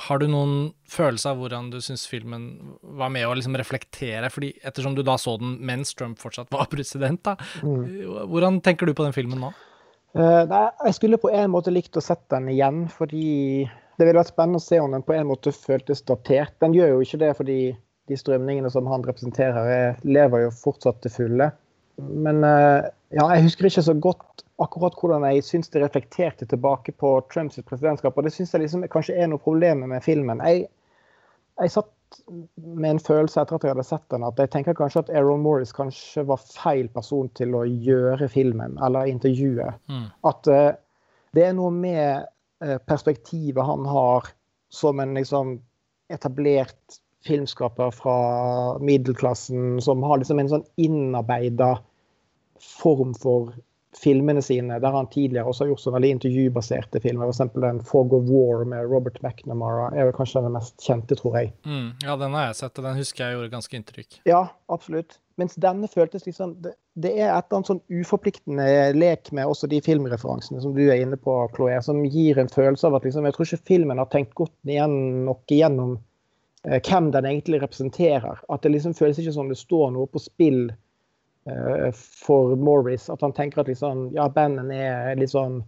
har 0.07 0.19
du 0.19 0.25
noen 0.29 0.55
følelse 0.89 1.29
av 1.29 1.37
hvordan 1.41 1.69
du 1.73 1.77
syns 1.83 2.07
filmen 2.09 2.47
var 2.97 3.11
med 3.13 3.27
å 3.27 3.35
liksom 3.37 3.55
reflektere? 3.59 4.31
fordi 4.33 4.53
Ettersom 4.65 4.97
du 4.97 5.03
da 5.05 5.19
så 5.21 5.35
den 5.41 5.59
mens 5.65 5.93
Trump 5.93 6.19
fortsatt 6.21 6.51
var 6.53 6.69
president, 6.73 7.21
da. 7.25 7.37
Mm. 7.61 8.25
Hvordan 8.31 8.59
tenker 8.65 8.89
du 8.89 8.95
på 8.97 9.05
den 9.05 9.15
filmen 9.15 9.41
nå? 9.43 9.53
Uh, 10.13 10.43
nei, 10.45 10.67
jeg 10.89 10.97
skulle 10.99 11.21
på 11.21 11.31
en 11.33 11.53
måte 11.53 11.73
likt 11.73 11.97
å 11.97 12.03
sette 12.03 12.35
den 12.35 12.51
igjen, 12.53 12.83
fordi 12.91 13.65
det 13.97 14.05
ville 14.05 14.19
vært 14.19 14.33
spennende 14.33 14.61
å 14.61 14.65
se 14.65 14.77
om 14.81 14.93
den 14.93 15.05
på 15.05 15.15
en 15.15 15.29
måte 15.29 15.53
føltes 15.55 16.03
datert. 16.05 16.53
Den 16.61 16.75
gjør 16.77 16.95
jo 16.95 17.01
ikke 17.05 17.21
det 17.21 17.31
fordi 17.37 17.57
de 18.11 18.17
strømningene 18.19 18.69
som 18.73 18.87
han 18.91 19.05
representerer, 19.05 19.69
er, 19.69 19.99
lever 20.03 20.47
jo 20.47 20.55
fortsatt 20.57 20.99
til 21.05 21.13
fulle. 21.13 21.49
Men 22.01 22.43
uh, 22.43 22.85
ja, 23.13 23.25
jeg 23.35 23.45
husker 23.45 23.69
ikke 23.69 23.85
så 23.85 23.93
godt 23.93 24.43
akkurat 24.61 24.95
hvordan 24.97 25.25
jeg 25.27 25.43
syns 25.45 25.71
det 25.73 25.81
reflekterte 25.83 26.45
tilbake 26.49 26.93
på 26.97 27.15
Trumps 27.33 27.59
presidentskap. 27.67 28.17
Og 28.17 28.25
det 28.25 28.33
syns 28.35 28.53
jeg 28.53 28.63
liksom 28.63 28.85
kanskje 28.93 29.17
er 29.17 29.29
noe 29.29 29.41
problem 29.41 29.85
med 29.89 30.05
filmen. 30.05 30.41
Jeg, 30.45 30.67
jeg, 31.61 31.73
satt 31.73 31.91
med 32.55 32.89
en 32.91 33.01
følelse 33.01 33.41
etter 33.41 33.57
at 33.57 33.65
jeg 33.65 33.73
hadde 33.73 33.87
sett 33.87 34.05
den, 34.13 34.25
at 34.25 34.39
jeg 34.39 34.51
tenker 34.53 34.77
kanskje 34.77 35.05
at 35.05 35.11
Aaron 35.17 35.41
Morris 35.45 35.73
kanskje 35.75 36.25
var 36.29 36.41
feil 36.45 36.89
person 36.93 37.29
til 37.37 37.57
å 37.57 37.65
gjøre 37.65 38.29
filmen 38.31 38.77
eller 38.85 39.09
intervjuet. 39.09 39.81
Mm. 39.89 40.07
At 40.29 40.49
uh, 40.49 40.71
det 41.33 41.47
er 41.49 41.55
noe 41.57 41.73
med 41.73 42.25
uh, 42.63 42.77
perspektivet 42.89 43.65
han 43.65 43.85
har 43.89 44.29
som 44.73 45.01
en 45.01 45.17
liksom 45.17 45.57
etablert 46.13 47.01
filmskaper 47.27 47.91
fra 47.95 48.17
middelklassen, 48.83 49.81
som 49.81 50.03
har 50.03 50.19
liksom 50.21 50.41
en 50.41 50.51
sånn 50.51 50.65
innarbeida 50.81 51.77
form 52.63 53.13
for 53.17 53.53
filmene 53.97 54.41
sine, 54.41 54.79
der 54.79 54.91
han 54.91 55.07
tidligere 55.07 55.49
også 55.49 55.63
har 55.63 55.73
gjort 55.73 55.83
så 55.83 55.91
veldig 55.93 56.09
intervjubaserte 56.15 57.01
filmer. 57.03 57.29
F.eks. 57.29 57.53
den 57.61 57.81
'Fog 57.85 58.13
of 58.13 58.29
War' 58.29 58.65
med 58.65 58.89
Robert 58.89 59.21
McNamara 59.21 59.91
er 59.93 60.07
vel 60.07 60.15
kanskje 60.17 60.41
den 60.41 60.55
mest 60.55 60.81
kjente, 60.81 61.17
tror 61.19 61.37
jeg. 61.37 61.53
Mm, 61.65 61.91
ja, 62.03 62.15
den 62.17 62.33
har 62.33 62.47
jeg 62.47 62.55
sett, 62.61 62.79
og 62.79 62.87
den 62.87 62.97
husker 62.97 63.25
jeg 63.25 63.37
gjorde 63.37 63.53
ganske 63.53 63.77
inntrykk. 63.77 64.19
Ja, 64.29 64.47
absolutt. 64.67 65.19
Mens 65.37 65.55
denne 65.57 65.87
føltes 65.89 66.27
liksom 66.27 66.61
Det, 66.61 66.75
det 66.93 67.09
er 67.17 67.31
et 67.33 67.47
eller 67.47 67.57
annet 67.57 67.69
sånn 67.71 67.81
uforpliktende 67.89 68.65
lek 68.93 69.31
med 69.33 69.49
også 69.49 69.65
de 69.69 69.79
filmreferansene 69.81 70.61
som 70.61 70.75
du 70.75 70.83
er 70.85 71.01
inne 71.01 71.17
på, 71.17 71.37
Chloé, 71.55 71.79
som 71.81 72.03
gir 72.05 72.37
en 72.37 72.51
følelse 72.51 72.87
av 72.87 72.99
at 72.99 73.07
liksom, 73.07 73.25
jeg 73.25 73.33
tror 73.33 73.49
ikke 73.49 73.69
filmen 73.71 74.01
har 74.01 74.11
tenkt 74.13 74.35
godt 74.37 74.53
igjen, 74.69 75.25
nok 75.25 75.49
igjennom 75.49 75.97
hvem 76.63 77.11
den 77.11 77.25
egentlig 77.27 77.61
representerer. 77.61 78.39
At 78.49 78.63
det 78.63 78.71
liksom 78.71 78.95
føles 78.95 79.19
ikke 79.19 79.35
som 79.35 79.49
det 79.51 79.59
står 79.59 79.91
noe 79.95 80.07
på 80.11 80.21
spill 80.23 80.69
Eh, 81.45 81.91
for 81.93 82.55
Morris. 82.55 83.09
At 83.09 83.21
han 83.21 83.33
tenker 83.33 83.61
at 83.61 83.67
liksom, 83.67 84.11
ja, 84.15 84.29
bandet 84.29 84.71
er 84.71 85.15
litt 85.19 85.33
sånn 85.33 85.61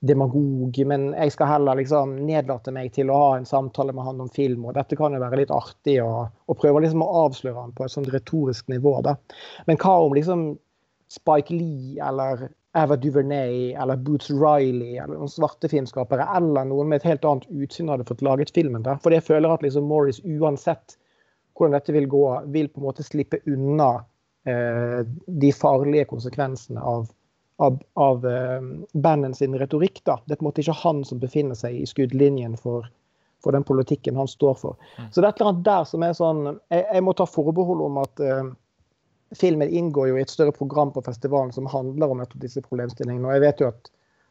demagog, 0.00 0.78
men 0.88 1.10
jeg 1.12 1.34
skal 1.34 1.50
heller 1.50 1.76
liksom 1.76 2.14
nedlate 2.24 2.72
meg 2.72 2.88
til 2.96 3.12
å 3.12 3.18
ha 3.20 3.32
en 3.36 3.46
samtale 3.46 3.92
med 3.92 4.06
han 4.06 4.22
om 4.24 4.30
film. 4.32 4.64
og 4.66 4.74
Dette 4.74 4.96
kan 4.98 5.14
jo 5.14 5.20
være 5.20 5.42
litt 5.42 5.52
artig, 5.54 5.98
og, 6.02 6.32
og 6.48 6.58
prøve 6.58 6.82
liksom 6.82 7.04
å 7.04 7.10
avsløre 7.26 7.58
han 7.60 7.74
på 7.76 7.84
et 7.84 7.94
sånt 7.94 8.10
retorisk 8.14 8.72
nivå. 8.72 8.96
da. 9.06 9.14
Men 9.68 9.78
hva 9.82 9.98
om 10.06 10.16
liksom 10.16 10.48
Spike 11.10 11.54
Lee 11.54 12.00
eller 12.06 12.48
Ava 12.78 12.96
Duvernay 12.96 13.72
eller 13.74 13.98
Boots 13.98 14.28
Riley 14.30 14.96
eller 14.96 15.16
noen 15.16 15.32
svarte 15.32 15.68
filmskapere 15.68 16.26
eller 16.36 16.68
noen 16.70 16.92
med 16.92 17.00
et 17.00 17.08
helt 17.10 17.24
annet 17.26 17.48
utsyn 17.50 17.90
hadde 17.90 18.06
fått 18.06 18.22
laget 18.22 18.52
filmen? 18.54 18.84
da? 18.86 18.94
For 19.02 19.14
jeg 19.14 19.26
føler 19.26 19.50
at 19.50 19.64
liksom 19.66 19.88
Morris 19.90 20.22
uansett 20.22 20.96
hvordan 21.58 21.74
dette 21.76 21.92
vil 21.92 22.06
gå, 22.08 22.24
vil 22.54 22.70
på 22.70 22.80
en 22.80 22.86
måte 22.86 23.04
slippe 23.04 23.42
unna 23.50 23.98
Eh, 24.44 25.06
de 25.26 25.52
farlige 25.52 26.04
konsekvensene 26.04 26.80
av, 26.80 27.08
av, 27.56 27.82
av 27.92 28.26
eh, 28.26 28.60
bandet 28.92 29.36
sin 29.36 29.58
retorikk. 29.58 30.00
Da. 30.04 30.16
Det 30.24 30.32
er 30.32 30.40
på 30.40 30.46
en 30.46 30.48
måte 30.48 30.62
ikke 30.64 30.78
han 30.80 31.02
som 31.04 31.20
befinner 31.20 31.58
seg 31.58 31.76
i 31.76 31.88
skuddlinjen 31.88 32.56
for, 32.56 32.88
for 33.44 33.52
den 33.52 33.66
politikken 33.68 34.16
han 34.16 34.30
står 34.30 34.56
for. 34.62 34.78
Mm. 34.96 35.10
Så 35.12 35.20
det 35.20 35.28
er 35.28 35.34
et 35.34 35.42
eller 35.42 35.52
annet 35.52 35.66
der 35.68 35.84
som 35.92 36.06
er 36.06 36.16
sånn 36.16 36.40
Jeg, 36.48 36.86
jeg 36.86 37.04
må 37.04 37.14
ta 37.18 37.28
forbehold 37.28 37.84
om 37.84 38.00
at 38.00 38.24
uh, 38.24 38.48
filmen 39.36 39.68
inngår 39.68 40.08
jo 40.08 40.18
i 40.18 40.22
et 40.24 40.30
større 40.30 40.52
program 40.52 40.92
på 40.92 41.02
festivalen 41.02 41.52
som 41.52 41.68
handler 41.70 42.10
om 42.10 42.20
nettopp 42.20 42.42
disse 42.42 42.62
problemstillingene. 42.64 43.28
Og 43.28 43.36
jeg 43.36 43.44
vet 43.46 43.62
jo 43.62 43.70
at 43.70 43.90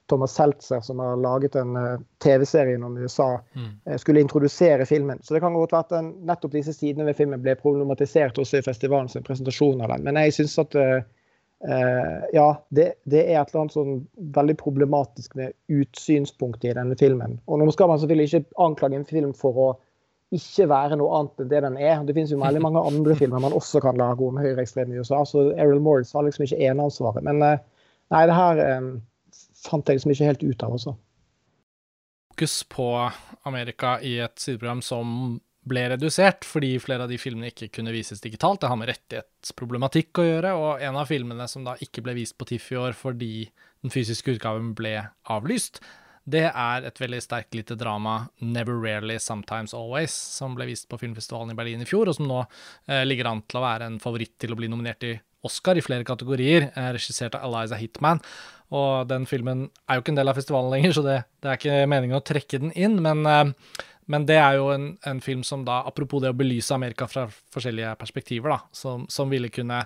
Thomas 0.10 0.34
Seltzer, 0.34 0.82
som 0.82 1.00
har 1.00 1.20
laget 1.22 1.56
en 1.56 1.76
uh, 1.78 2.00
TV-serie 2.24 2.80
om 2.86 2.98
USA, 2.98 3.42
mm. 3.54 3.70
uh, 3.86 3.98
skulle 3.98 4.22
introdusere 4.22 4.86
filmen. 4.86 5.20
Så 5.24 5.34
det 5.34 5.40
kan 5.40 5.54
godt 5.54 5.76
være 5.76 5.86
at 5.86 5.94
den, 5.94 6.10
nettopp 6.26 6.56
disse 6.58 6.74
sidene 6.74 7.06
ved 7.06 7.18
filmen 7.20 7.44
ble 7.46 7.56
problematisert 7.60 8.42
også 8.42 8.60
i 8.60 8.66
festivalens 8.66 9.18
presentasjon 9.26 9.86
av 9.86 9.94
den. 9.94 10.08
Men 10.08 10.18
jeg 10.24 10.36
syns 10.40 10.58
at 10.66 10.76
uh, 10.80 11.00
ja, 12.34 12.48
det, 12.72 12.94
det, 13.04 13.20
er 13.20 13.42
et 13.42 13.50
eller 13.52 13.66
annet 13.66 13.76
sånn 13.76 13.96
veldig 14.36 14.56
problematisk 14.62 15.34
med 15.36 15.54
utsynspunktet 15.68 16.72
i 16.72 16.78
denne 16.78 16.96
filmen. 17.00 17.36
Og 17.52 17.60
nå 17.60 17.68
skal 17.76 17.92
man 17.92 18.00
selvfølgelig 18.02 18.32
ikke 18.32 18.64
anklage 18.64 18.96
en 18.96 19.10
film 19.10 19.34
for 19.38 19.60
å 19.60 19.70
ikke 20.36 20.68
være 20.70 20.98
noe 21.00 21.10
annet 21.18 21.44
enn 21.44 21.52
det 21.52 21.62
den 21.66 21.78
er. 21.82 22.02
Det 22.06 22.14
finnes 22.18 22.32
jo 22.34 22.40
veldig 22.42 22.62
mange 22.62 22.82
andre 22.86 23.16
filmer 23.18 23.42
man 23.42 23.56
også 23.58 23.82
kan 23.82 23.98
lage 23.98 24.26
om 24.26 24.38
høyreekstreme 24.38 24.94
i 24.94 25.02
USA, 25.02 25.24
så 25.26 25.50
Errol 25.56 25.82
Morris 25.82 26.14
har 26.14 26.26
liksom 26.28 26.46
ikke 26.46 26.62
eneansvaret. 26.70 27.26
Men 27.26 27.42
nei, 27.42 28.24
det 28.30 28.38
her 28.38 28.62
fant 29.66 29.90
jeg 29.90 30.00
liksom 30.00 30.14
ikke 30.14 30.30
helt 30.30 30.46
ut 30.46 30.66
av, 30.66 30.76
også. 30.78 30.96
Fokus 32.34 32.58
på 32.72 32.90
Amerika 33.50 33.98
i 34.06 34.20
et 34.24 34.38
sideprogram 34.40 34.84
som 34.86 35.40
ble 35.70 35.84
redusert 35.92 36.46
fordi 36.48 36.72
flere 36.82 37.06
av 37.06 37.12
de 37.12 37.18
filmene 37.20 37.52
ikke 37.52 37.72
kunne 37.76 37.94
vises 37.94 38.22
digitalt. 38.24 38.62
Det 38.62 38.70
har 38.72 38.80
med 38.80 38.90
rettighetsproblematikk 38.94 40.22
å 40.22 40.28
gjøre, 40.28 40.54
og 40.56 40.86
en 40.86 41.00
av 41.02 41.10
filmene 41.10 41.50
som 41.52 41.66
da 41.68 41.76
ikke 41.84 42.04
ble 42.06 42.16
vist 42.22 42.38
på 42.40 42.48
TIFF 42.50 42.72
i 42.74 42.80
år 42.80 42.96
fordi 42.98 43.34
den 43.84 43.94
fysiske 43.94 44.38
utgaven 44.38 44.72
ble 44.78 44.96
avlyst, 45.32 45.82
det 46.32 46.46
er 46.50 46.86
et 46.88 47.02
veldig 47.02 47.22
sterkt 47.24 47.56
lite 47.58 47.78
drama, 47.80 48.30
'Never 48.42 48.78
Rarely, 48.78 49.18
Sometimes 49.20 49.74
Always', 49.74 50.16
som 50.16 50.56
ble 50.56 50.70
vist 50.70 50.90
på 50.90 51.00
filmfestivalen 51.00 51.52
i 51.52 51.58
Berlin 51.58 51.82
i 51.82 51.90
fjor, 51.90 52.10
og 52.10 52.16
som 52.16 52.28
nå 52.30 52.44
eh, 52.88 53.04
ligger 53.06 53.32
an 53.32 53.44
til 53.48 53.60
å 53.60 53.66
være 53.66 53.90
en 53.90 54.00
favoritt 54.00 54.38
til 54.40 54.54
å 54.54 54.60
bli 54.60 54.70
nominert 54.72 55.04
i 55.04 55.18
Oscar 55.44 55.78
i 55.80 55.84
flere 55.84 56.04
kategorier, 56.08 56.72
eh, 56.76 56.90
regissert 56.96 57.36
av 57.36 57.48
Eliza 57.48 57.80
Hitman. 57.80 58.20
Og 58.76 59.08
den 59.10 59.26
filmen 59.26 59.70
er 59.90 59.98
jo 59.98 60.04
ikke 60.04 60.14
en 60.14 60.20
del 60.20 60.30
av 60.30 60.38
festivalen 60.38 60.74
lenger, 60.76 60.94
så 60.94 61.06
det, 61.06 61.24
det 61.42 61.50
er 61.50 61.58
ikke 61.58 61.88
meningen 61.90 62.20
å 62.20 62.26
trekke 62.26 62.60
den 62.60 62.76
inn, 62.76 63.02
men 63.02 63.26
eh, 63.26 63.54
men 64.10 64.26
det 64.26 64.40
er 64.42 64.56
jo 64.58 64.72
en, 64.74 64.88
en, 65.06 65.20
film 65.22 65.44
som 65.46 65.62
da, 65.68 65.84
apropos 65.86 66.24
det 66.24 66.32
å 66.32 66.38
belyse 66.38 66.74
Amerika 66.74 67.06
fra 67.06 67.28
forskjellige 67.54 67.92
perspektiver, 68.02 68.56
da, 68.56 68.58
som, 68.74 69.04
som, 69.12 69.30
ville 69.30 69.52
kunne, 69.54 69.84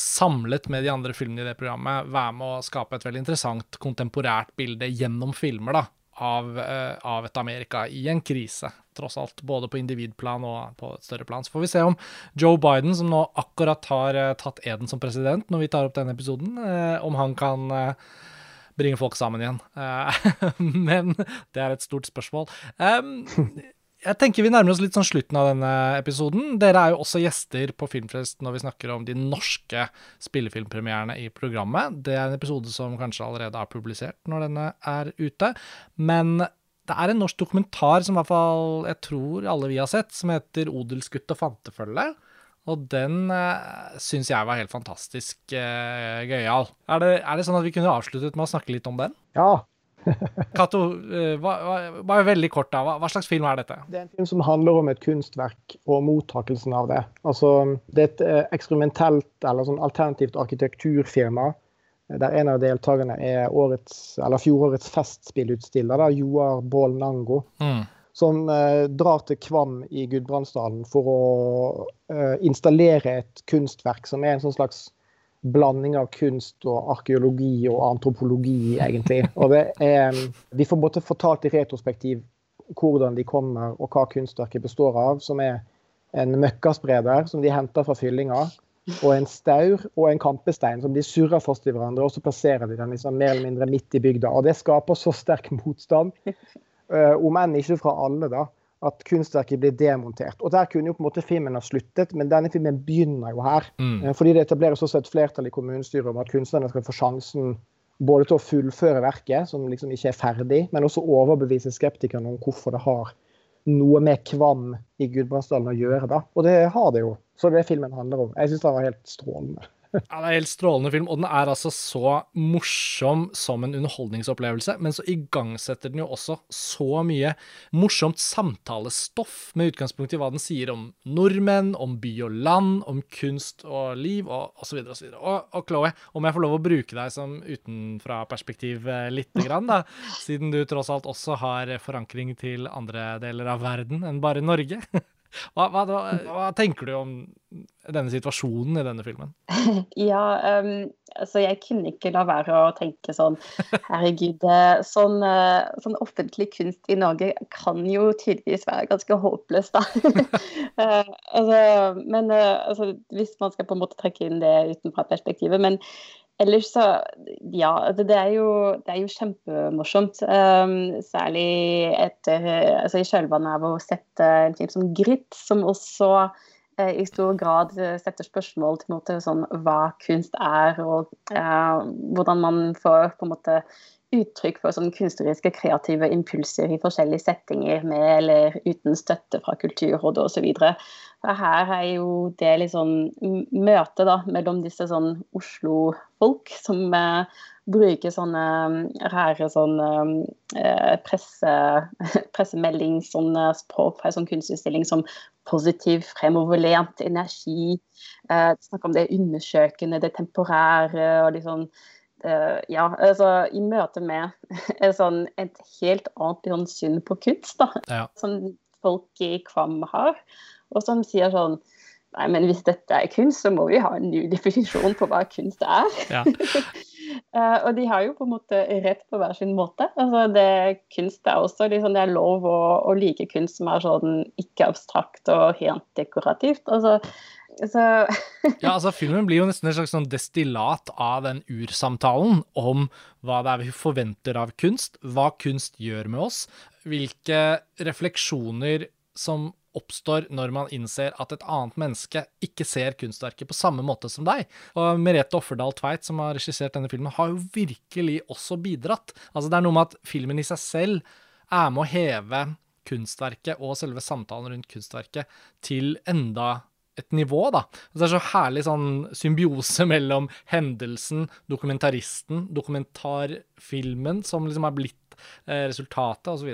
samlet 0.00 0.68
med 0.72 0.84
de 0.84 0.92
andre 0.92 1.14
filmene 1.16 1.44
i 1.44 1.48
det 1.50 1.56
programmet, 1.60 2.08
være 2.10 2.34
med 2.38 2.56
å 2.58 2.64
skape 2.64 2.98
et 2.98 3.06
veldig 3.06 3.22
interessant 3.24 3.80
kontemporært 3.82 4.54
bilde 4.58 4.88
gjennom 4.88 5.34
filmer 5.36 5.76
da, 5.76 5.84
av, 6.24 6.50
uh, 6.56 6.96
av 7.12 7.28
et 7.28 7.40
Amerika 7.40 7.84
i 7.88 8.06
en 8.12 8.22
krise, 8.24 8.72
tross 8.96 9.18
alt. 9.20 9.44
Både 9.46 9.70
på 9.70 9.80
individplan 9.80 10.44
og 10.48 10.74
på 10.80 10.94
et 10.96 11.06
større 11.06 11.28
plan. 11.28 11.44
Så 11.44 11.54
får 11.54 11.66
vi 11.66 11.72
se 11.74 11.84
om 11.86 11.96
Joe 12.32 12.58
Biden, 12.60 12.96
som 12.96 13.12
nå 13.12 13.22
akkurat 13.40 13.92
har 13.92 14.18
uh, 14.18 14.32
tatt 14.40 14.64
eden 14.66 14.90
som 14.90 15.02
president 15.02 15.48
når 15.52 15.66
vi 15.66 15.72
tar 15.76 15.88
opp 15.88 15.96
denne 15.96 16.16
episoden, 16.16 16.58
uh, 16.58 16.98
om 17.06 17.20
han 17.20 17.36
kan 17.38 17.68
bringe 18.80 18.96
folk 18.96 19.16
sammen 19.16 19.42
igjen. 19.44 19.60
Eh, 19.76 20.14
men 20.88 21.14
det 21.52 21.62
er 21.62 21.74
et 21.74 21.84
stort 21.84 22.08
spørsmål. 22.08 22.48
Jeg 24.00 24.16
tenker 24.16 24.46
vi 24.46 24.50
nærmer 24.52 24.72
oss 24.72 24.80
litt 24.80 24.94
sånn 24.96 25.04
slutten 25.04 25.36
av 25.36 25.50
denne 25.50 25.70
episoden. 25.98 26.54
Dere 26.60 26.86
er 26.86 26.94
jo 26.94 27.02
også 27.02 27.20
gjester 27.20 27.74
på 27.76 27.88
Filmfest 27.92 28.38
når 28.40 28.54
vi 28.54 28.62
snakker 28.62 28.92
om 28.94 29.04
de 29.04 29.12
norske 29.18 29.82
spillefilmpremierene 30.24 31.18
i 31.20 31.26
programmet. 31.28 31.98
Det 32.06 32.14
er 32.16 32.30
en 32.30 32.38
episode 32.38 32.72
som 32.72 32.96
kanskje 33.00 33.26
allerede 33.26 33.60
er 33.60 33.68
publisert 33.68 34.16
når 34.30 34.46
denne 34.46 34.66
er 34.88 35.12
ute. 35.20 35.52
Men 36.00 36.38
det 36.40 36.96
er 36.96 37.12
en 37.12 37.20
norsk 37.20 37.42
dokumentar 37.44 38.06
som 38.06 38.16
i 38.16 38.22
hvert 38.22 38.30
fall 38.30 38.88
jeg 38.88 39.02
tror 39.04 39.48
alle 39.52 39.68
vi 39.70 39.78
har 39.82 39.90
sett, 39.90 40.16
som 40.16 40.32
heter 40.32 40.72
'Odelsgutt 40.72 41.36
og 41.36 41.42
fantefølge'. 41.42 42.08
Og 42.68 42.88
den 42.92 43.30
eh, 43.32 43.98
syns 44.00 44.30
jeg 44.30 44.46
var 44.46 44.58
helt 44.60 44.72
fantastisk 44.72 45.52
eh, 45.56 46.24
gøyal. 46.28 46.68
Er 46.88 47.00
det, 47.02 47.12
er 47.20 47.36
det 47.36 47.44
sånn 47.44 47.56
at 47.60 47.64
vi 47.64 47.72
kunne 47.76 47.92
avsluttet 47.92 48.36
med 48.36 48.48
å 48.48 48.52
snakke 48.52 48.72
litt 48.72 48.88
om 48.88 48.96
den? 49.00 49.16
Ja. 49.36 49.64
Cato, 50.56 50.82
uh, 50.96 52.02
bare 52.02 52.26
veldig 52.28 52.50
kort, 52.52 52.70
da. 52.72 52.82
Hva, 52.86 52.96
hva, 53.02 53.10
slags 53.12 53.28
film 53.30 53.46
er 53.48 53.60
dette? 53.60 53.78
Det 53.88 53.98
er 53.98 54.06
en 54.06 54.12
film 54.16 54.28
som 54.32 54.44
handler 54.46 54.80
om 54.80 54.90
et 54.92 55.02
kunstverk 55.04 55.76
og 55.86 56.04
mottakelsen 56.08 56.76
av 56.76 56.90
det. 56.90 57.00
Altså, 57.28 57.54
det 57.94 58.04
er 58.04 58.10
et 58.10 58.24
uh, 58.26 58.42
eksperimentelt 58.56 59.48
eller 59.50 59.68
sånn 59.68 59.82
alternativt 59.82 60.38
arkitekturfirma 60.40 61.52
der 62.18 62.34
en 62.34 62.48
av 62.50 62.58
deltakerne 62.58 63.14
er 63.22 63.52
årets, 63.54 64.18
eller 64.18 64.40
fjorårets 64.42 64.88
festspillutstiller, 64.90 66.00
da, 66.00 66.08
Joar 66.10 66.64
Bål 66.66 66.98
Nango. 66.98 67.44
Mm 67.62 67.84
som 68.12 68.48
eh, 68.48 68.84
drar 68.88 69.22
til 69.26 69.38
Kvam 69.40 69.82
i 69.90 70.06
Gudbrandsdalen 70.10 70.84
for 70.88 71.10
å 71.10 71.20
eh, 72.12 72.36
installere 72.46 73.20
et 73.22 73.42
kunstverk 73.50 74.08
som 74.10 74.24
er 74.26 74.36
en 74.36 74.42
sånn 74.44 74.56
slags 74.56 74.88
blanding 75.40 75.96
av 75.96 76.10
kunst 76.12 76.66
og 76.68 76.90
arkeologi 76.96 77.68
og 77.70 77.80
antropologi, 77.86 78.76
egentlig. 78.78 79.22
Og 79.36 79.54
det 79.54 79.64
er 79.80 80.16
Vi 80.50 80.64
får 80.64 80.76
både 80.76 81.00
fortalt 81.00 81.46
i 81.48 81.54
retrospektiv 81.54 82.22
hvordan 82.78 83.16
de 83.16 83.24
kommer, 83.24 83.74
og 83.80 83.90
hva 83.90 84.04
kunstverket 84.06 84.62
består 84.62 84.96
av, 84.96 85.20
som 85.24 85.40
er 85.40 85.62
en 86.14 86.36
møkkaspreder 86.38 87.26
som 87.26 87.42
de 87.42 87.50
henter 87.50 87.86
fra 87.86 87.96
fyllinga, 87.98 88.44
og 89.02 89.10
en 89.14 89.26
staur 89.26 89.82
og 89.96 90.10
en 90.10 90.18
kampestein 90.18 90.80
som 90.82 90.94
de 90.94 91.02
surrer 91.02 91.42
fast 91.42 91.66
i 91.66 91.74
hverandre, 91.74 92.04
og 92.04 92.14
så 92.14 92.22
plasserer 92.22 92.66
de 92.70 92.78
den 92.78 92.94
liksom 92.94 93.18
mer 93.18 93.34
eller 93.34 93.48
mindre 93.50 93.70
midt 93.70 93.94
i 93.94 94.02
bygda. 94.02 94.30
Og 94.30 94.46
det 94.46 94.56
skaper 94.58 94.98
så 94.98 95.12
sterk 95.14 95.50
motstand 95.54 96.14
Eh, 96.90 97.14
om 97.14 97.36
enn 97.38 97.54
ikke 97.54 97.78
fra 97.78 97.92
alle, 98.04 98.26
da, 98.32 98.46
at 98.86 99.02
kunstverket 99.04 99.60
blir 99.60 99.74
demontert. 99.76 100.38
Og 100.40 100.52
Der 100.54 100.68
kunne 100.70 100.88
jo 100.88 100.96
på 100.96 101.02
en 101.04 101.08
måte 101.10 101.24
filmen 101.24 101.56
ha 101.56 101.60
sluttet, 101.64 102.14
men 102.16 102.30
denne 102.32 102.50
filmen 102.52 102.80
begynner 102.84 103.34
jo 103.34 103.44
her. 103.44 103.66
Mm. 103.78 104.04
Eh, 104.04 104.14
fordi 104.16 104.34
det 104.36 104.46
etableres 104.46 104.82
også 104.82 105.02
et 105.02 105.10
flertall 105.10 105.50
i 105.50 105.54
kommunestyret 105.54 106.08
om 106.08 106.20
at 106.20 106.32
kunstnerne 106.32 106.70
skal 106.72 106.86
få 106.86 106.96
sjansen 106.96 107.58
både 108.00 108.28
til 108.28 108.38
å 108.38 108.42
fullføre 108.42 109.02
verket, 109.04 109.50
som 109.50 109.66
liksom 109.68 109.90
ikke 109.92 110.08
er 110.08 110.16
ferdig, 110.16 110.60
men 110.72 110.86
også 110.86 111.04
overbevise 111.04 111.72
skeptikerne 111.74 112.32
om 112.32 112.38
hvorfor 112.40 112.72
det 112.72 112.80
har 112.86 113.12
noe 113.68 114.00
med 114.00 114.22
Kvam 114.24 114.70
i 114.96 115.08
Gudbrandsdalen 115.12 115.68
å 115.68 115.76
gjøre. 115.76 116.08
da. 116.08 116.22
Og 116.34 116.46
det 116.46 116.56
har 116.72 116.88
det 116.96 117.04
jo. 117.04 117.12
Så 117.36 117.52
det 117.52 117.66
filmen 117.68 117.92
handler 117.92 118.24
om. 118.24 118.32
Jeg 118.36 118.52
syns 118.52 118.64
den 118.64 118.76
var 118.76 118.88
helt 118.88 119.04
strålende. 119.08 119.68
Ja, 119.90 120.20
det 120.20 120.20
er 120.20 120.26
en 120.28 120.36
helt 120.36 120.50
strålende 120.50 120.90
film, 120.94 121.08
og 121.10 121.18
den 121.18 121.26
er 121.26 121.50
altså 121.50 121.70
så 121.74 122.20
morsom 122.38 123.24
som 123.34 123.64
en 123.66 123.74
underholdningsopplevelse. 123.74 124.76
Men 124.78 124.94
så 124.94 125.04
igangsetter 125.10 125.90
den 125.90 126.04
jo 126.04 126.06
også 126.14 126.36
så 126.54 127.02
mye 127.06 127.32
morsomt 127.74 128.22
samtalestoff, 128.22 129.50
med 129.58 129.72
utgangspunkt 129.72 130.14
i 130.14 130.20
hva 130.20 130.30
den 130.30 130.42
sier 130.42 130.70
om 130.72 130.88
nordmenn, 131.08 131.72
om 131.74 131.98
by 132.02 132.14
og 132.28 132.38
land, 132.46 132.72
om 132.90 133.02
kunst 133.18 133.66
og 133.66 133.98
liv, 133.98 134.30
og 134.30 134.62
osv. 134.62 134.82
Og, 134.84 134.94
så 134.96 135.10
og, 135.18 135.50
og 135.58 135.66
Chloé, 135.66 135.92
om 136.14 136.26
jeg 136.26 136.38
får 136.38 136.46
lov 136.46 136.58
å 136.58 136.64
bruke 136.70 137.00
deg 137.02 137.14
som 137.14 137.38
utenfra-perspektiv 137.42 138.86
eh, 138.86 139.08
lite 139.14 139.46
grann, 139.46 139.70
da, 139.70 139.82
siden 140.20 140.54
du 140.54 140.62
tross 140.70 140.92
alt 140.94 141.08
også 141.10 141.40
har 141.42 141.74
forankring 141.82 142.36
til 142.38 142.70
andre 142.70 143.16
deler 143.22 143.56
av 143.56 143.64
verden 143.64 144.06
enn 144.06 144.22
bare 144.22 144.44
Norge. 144.44 144.78
Hva, 145.54 145.68
hva, 145.70 145.84
hva, 145.86 146.48
tenker 146.56 146.88
du 146.88 146.94
om 146.98 147.12
denne 147.90 148.10
situasjonen 148.12 148.80
i 148.80 148.86
denne 148.86 149.04
filmen? 149.06 149.34
Ja, 150.10 150.22
um, 150.60 150.90
altså 151.18 151.42
jeg 151.42 151.58
kunne 151.64 151.90
ikke 151.90 152.12
la 152.14 152.22
være 152.28 152.54
å 152.54 152.70
tenke 152.76 153.14
sånn 153.14 153.36
Herregud, 153.88 154.44
sånn, 154.86 155.18
uh, 155.22 155.66
sånn, 155.82 155.98
offentlig 156.02 156.50
kunst 156.54 156.90
i 156.90 156.98
Norge 156.98 157.32
kan 157.54 157.82
jo 157.88 158.10
tydeligvis 158.20 158.66
være 158.68 158.90
ganske 158.92 159.18
håpløst, 159.24 159.76
da. 159.76 159.82
uh, 160.78 161.10
altså, 161.38 161.60
men 162.04 162.30
uh, 162.34 162.62
altså, 162.70 162.92
hvis 163.14 163.34
man 163.42 163.54
skal 163.54 163.68
på 163.68 163.78
en 163.78 163.84
måte 163.84 163.98
trekke 164.00 164.26
inn 164.26 164.42
det 164.42 164.54
utenfra 164.74 165.06
perspektivet. 165.10 165.62
Men 165.62 165.80
ellers 166.40 166.70
så 166.72 166.86
Ja, 167.52 167.72
det, 167.96 168.06
er, 168.10 168.30
jo, 168.34 168.48
det 168.84 168.94
er 168.94 169.00
jo, 169.02 169.10
kjempemorsomt. 169.12 170.22
Um, 170.26 171.00
særlig 171.04 171.92
etter 171.98 172.46
altså 172.82 173.02
i 173.02 173.08
kjølvannet 173.08 173.58
av 173.58 173.66
å 173.68 173.74
sette 173.82 174.30
en 174.46 174.56
film 174.58 174.72
som 174.72 174.88
Grit, 174.96 175.28
som 175.36 175.64
også 175.68 176.10
uh, 176.26 176.90
i 176.90 177.06
stor 177.08 177.36
grad 177.40 177.76
setter 177.76 178.26
spørsmål 178.26 178.82
til 178.82 178.96
måte, 178.96 179.20
sånn, 179.24 179.46
hva 179.64 179.94
kunst 180.04 180.36
er, 180.40 180.80
og 180.84 181.10
uh, 181.34 181.86
hvordan 182.16 182.44
man 182.44 182.60
får 182.78 183.16
på 183.16 183.28
en 183.28 183.34
måte 183.36 183.62
uttrykk 184.14 184.58
for 184.62 184.74
sånn 184.74 184.90
kunstneriske, 184.94 185.52
kreative 185.54 186.08
impulser 186.10 186.72
i 186.72 186.78
forskjellige 186.82 187.22
settinger 187.22 187.84
med 187.86 188.06
eller 188.16 188.56
uten 188.64 188.98
støtte 188.98 189.40
fra 189.44 189.54
Kulturrådet 189.60 190.24
osv. 190.24 190.48
For 191.20 191.36
her 191.36 191.68
er 191.74 191.86
jo 191.98 192.10
det 192.40 192.52
litt 192.62 192.72
sånn 192.72 193.10
møte 193.52 194.06
da, 194.08 194.20
mellom 194.30 194.62
disse 194.64 194.86
sånn 194.88 195.18
Oslo-folk 195.36 196.52
som 196.62 196.94
eh, 196.96 197.40
bruker 197.70 198.12
sånne 198.14 198.44
mm, 198.72 198.78
rare 199.12 199.48
sånne 199.52 199.90
eh, 200.56 200.96
presse, 201.04 201.52
pressemelding, 202.36 203.00
sånn 203.04 203.36
eh, 203.36 203.52
språk 203.58 204.00
fra 204.00 204.08
en 204.08 204.16
sånn 204.16 204.30
kunstutstilling 204.30 204.86
som 204.88 205.04
positiv, 205.50 206.06
fremoverlent 206.16 207.04
energi. 207.04 207.76
Eh, 208.32 208.52
snakker 208.56 208.88
om 208.88 208.96
det 208.96 209.10
undersøkende, 209.12 210.00
det 210.00 210.14
temporære 210.16 211.10
og 211.26 211.34
litt 211.36 211.48
sånn 211.48 211.68
Uh, 212.20 212.58
ja, 212.68 212.82
altså 213.00 213.46
i 213.56 213.62
møte 213.64 214.02
med 214.04 214.34
sånn, 214.98 215.22
et 215.40 215.56
helt 215.78 216.10
annet 216.20 216.48
sånn, 216.50 216.66
syn 216.68 216.98
på 217.00 217.14
kunst, 217.16 217.54
da, 217.56 217.70
ja. 217.88 218.02
som 218.20 218.34
folk 218.84 219.22
i 219.24 219.38
Kvam 219.46 219.78
har 219.88 220.18
og 220.70 220.84
som 220.86 221.04
sier 221.06 221.32
sånn 221.34 221.60
Nei, 222.18 222.26
men 222.26 222.48
hvis 222.48 222.64
dette 222.66 222.90
er 222.90 223.10
kunst, 223.12 223.44
så 223.44 223.52
må 223.54 223.68
vi 223.68 223.78
ha 223.78 223.92
en 223.94 224.08
ny 224.10 224.24
definisjon 224.32 224.96
på 224.98 225.06
hva 225.06 225.20
kunst 225.30 225.60
er. 225.62 225.86
Ja. 226.10 226.24
uh, 226.26 227.58
og 227.68 227.76
de 227.76 227.84
har 227.86 228.02
jo 228.02 228.16
på 228.18 228.26
en 228.26 228.32
måte 228.32 228.62
rett 228.82 229.04
på 229.06 229.20
hver 229.20 229.36
sin 229.38 229.52
måte. 229.54 229.86
Altså, 229.94 230.24
det, 230.34 230.80
kunst 230.90 231.30
er 231.30 231.38
også 231.38 231.68
liksom, 231.70 231.94
det 231.94 232.02
er 232.02 232.14
lov 232.16 232.48
å, 232.50 232.60
å, 232.82 232.96
like 232.98 233.28
kunst 233.30 233.60
som 233.60 233.70
er 233.70 233.84
sånn 233.84 234.24
ikke 234.42 234.72
abstrakt 234.72 235.30
og 235.30 235.60
helt 235.62 235.86
dekorativt. 236.00 236.64
Altså, 236.66 236.98
så 237.70 237.86
Ja, 238.64 238.74
altså 238.74 238.90
filmen 238.94 239.30
blir 239.30 239.44
jo 239.44 239.46
nesten 239.46 239.70
et 239.70 239.78
slags 239.78 239.94
sånn 239.94 240.10
destillat 240.10 240.90
av 240.96 241.22
den 241.28 241.44
ursamtalen 241.46 242.42
om 242.58 242.88
hva 243.22 243.40
det 243.46 243.54
er 243.54 243.64
vi 243.68 243.74
forventer 243.74 244.38
av 244.40 244.56
kunst, 244.58 244.98
hva 245.02 245.30
kunst 245.38 245.78
gjør 245.78 246.10
med 246.10 246.26
oss, 246.26 246.44
hvilke 246.82 247.60
refleksjoner 247.86 248.88
som 249.14 249.52
oppstår 249.76 250.26
når 250.34 250.54
man 250.54 250.70
innser 250.74 251.14
at 251.22 251.34
et 251.34 251.44
annet 251.46 251.76
menneske 251.80 252.24
ikke 252.44 252.66
ser 252.66 252.96
kunstverket 253.00 253.48
på 253.50 253.56
samme 253.56 253.84
måte 253.86 254.10
som 254.12 254.26
deg. 254.26 254.48
Og 254.78 255.00
Merete 255.02 255.38
Offerdal 255.38 255.74
Tveit, 255.78 256.06
som 256.06 256.22
har 256.22 256.34
regissert 256.38 256.74
denne 256.76 256.90
filmen, 256.90 257.12
har 257.14 257.32
jo 257.32 257.42
virkelig 257.54 258.20
også 258.28 258.58
bidratt. 258.62 259.14
Altså 259.32 259.50
Det 259.50 259.60
er 259.60 259.66
noe 259.66 259.76
med 259.76 259.90
at 259.90 260.00
filmen 260.06 260.42
i 260.42 260.46
seg 260.46 260.62
selv 260.62 261.14
er 261.50 261.70
med 261.74 261.84
å 261.84 261.90
heve 261.90 262.42
kunstverket 262.90 263.60
og 263.60 263.76
selve 263.78 264.02
samtalen 264.02 264.54
rundt 264.54 264.70
kunstverket 264.70 265.30
til 265.64 265.94
enda 266.08 266.69
et 267.00 267.16
nivå, 267.16 267.46
da. 267.54 267.64
Det 267.94 268.06
er 268.06 268.14
så 268.14 268.22
herlig 268.32 268.66
sånn 268.68 268.88
symbiose 269.16 269.86
mellom 269.92 270.30
hendelsen, 270.52 271.28
dokumentaristen, 271.50 272.48
dokumentarfilmen, 272.56 274.24
som 274.26 274.48
liksom 274.48 274.66
er 274.68 274.76
blitt 274.76 275.16
eh, 275.46 275.66
resultatet, 275.70 276.30
osv. 276.32 276.52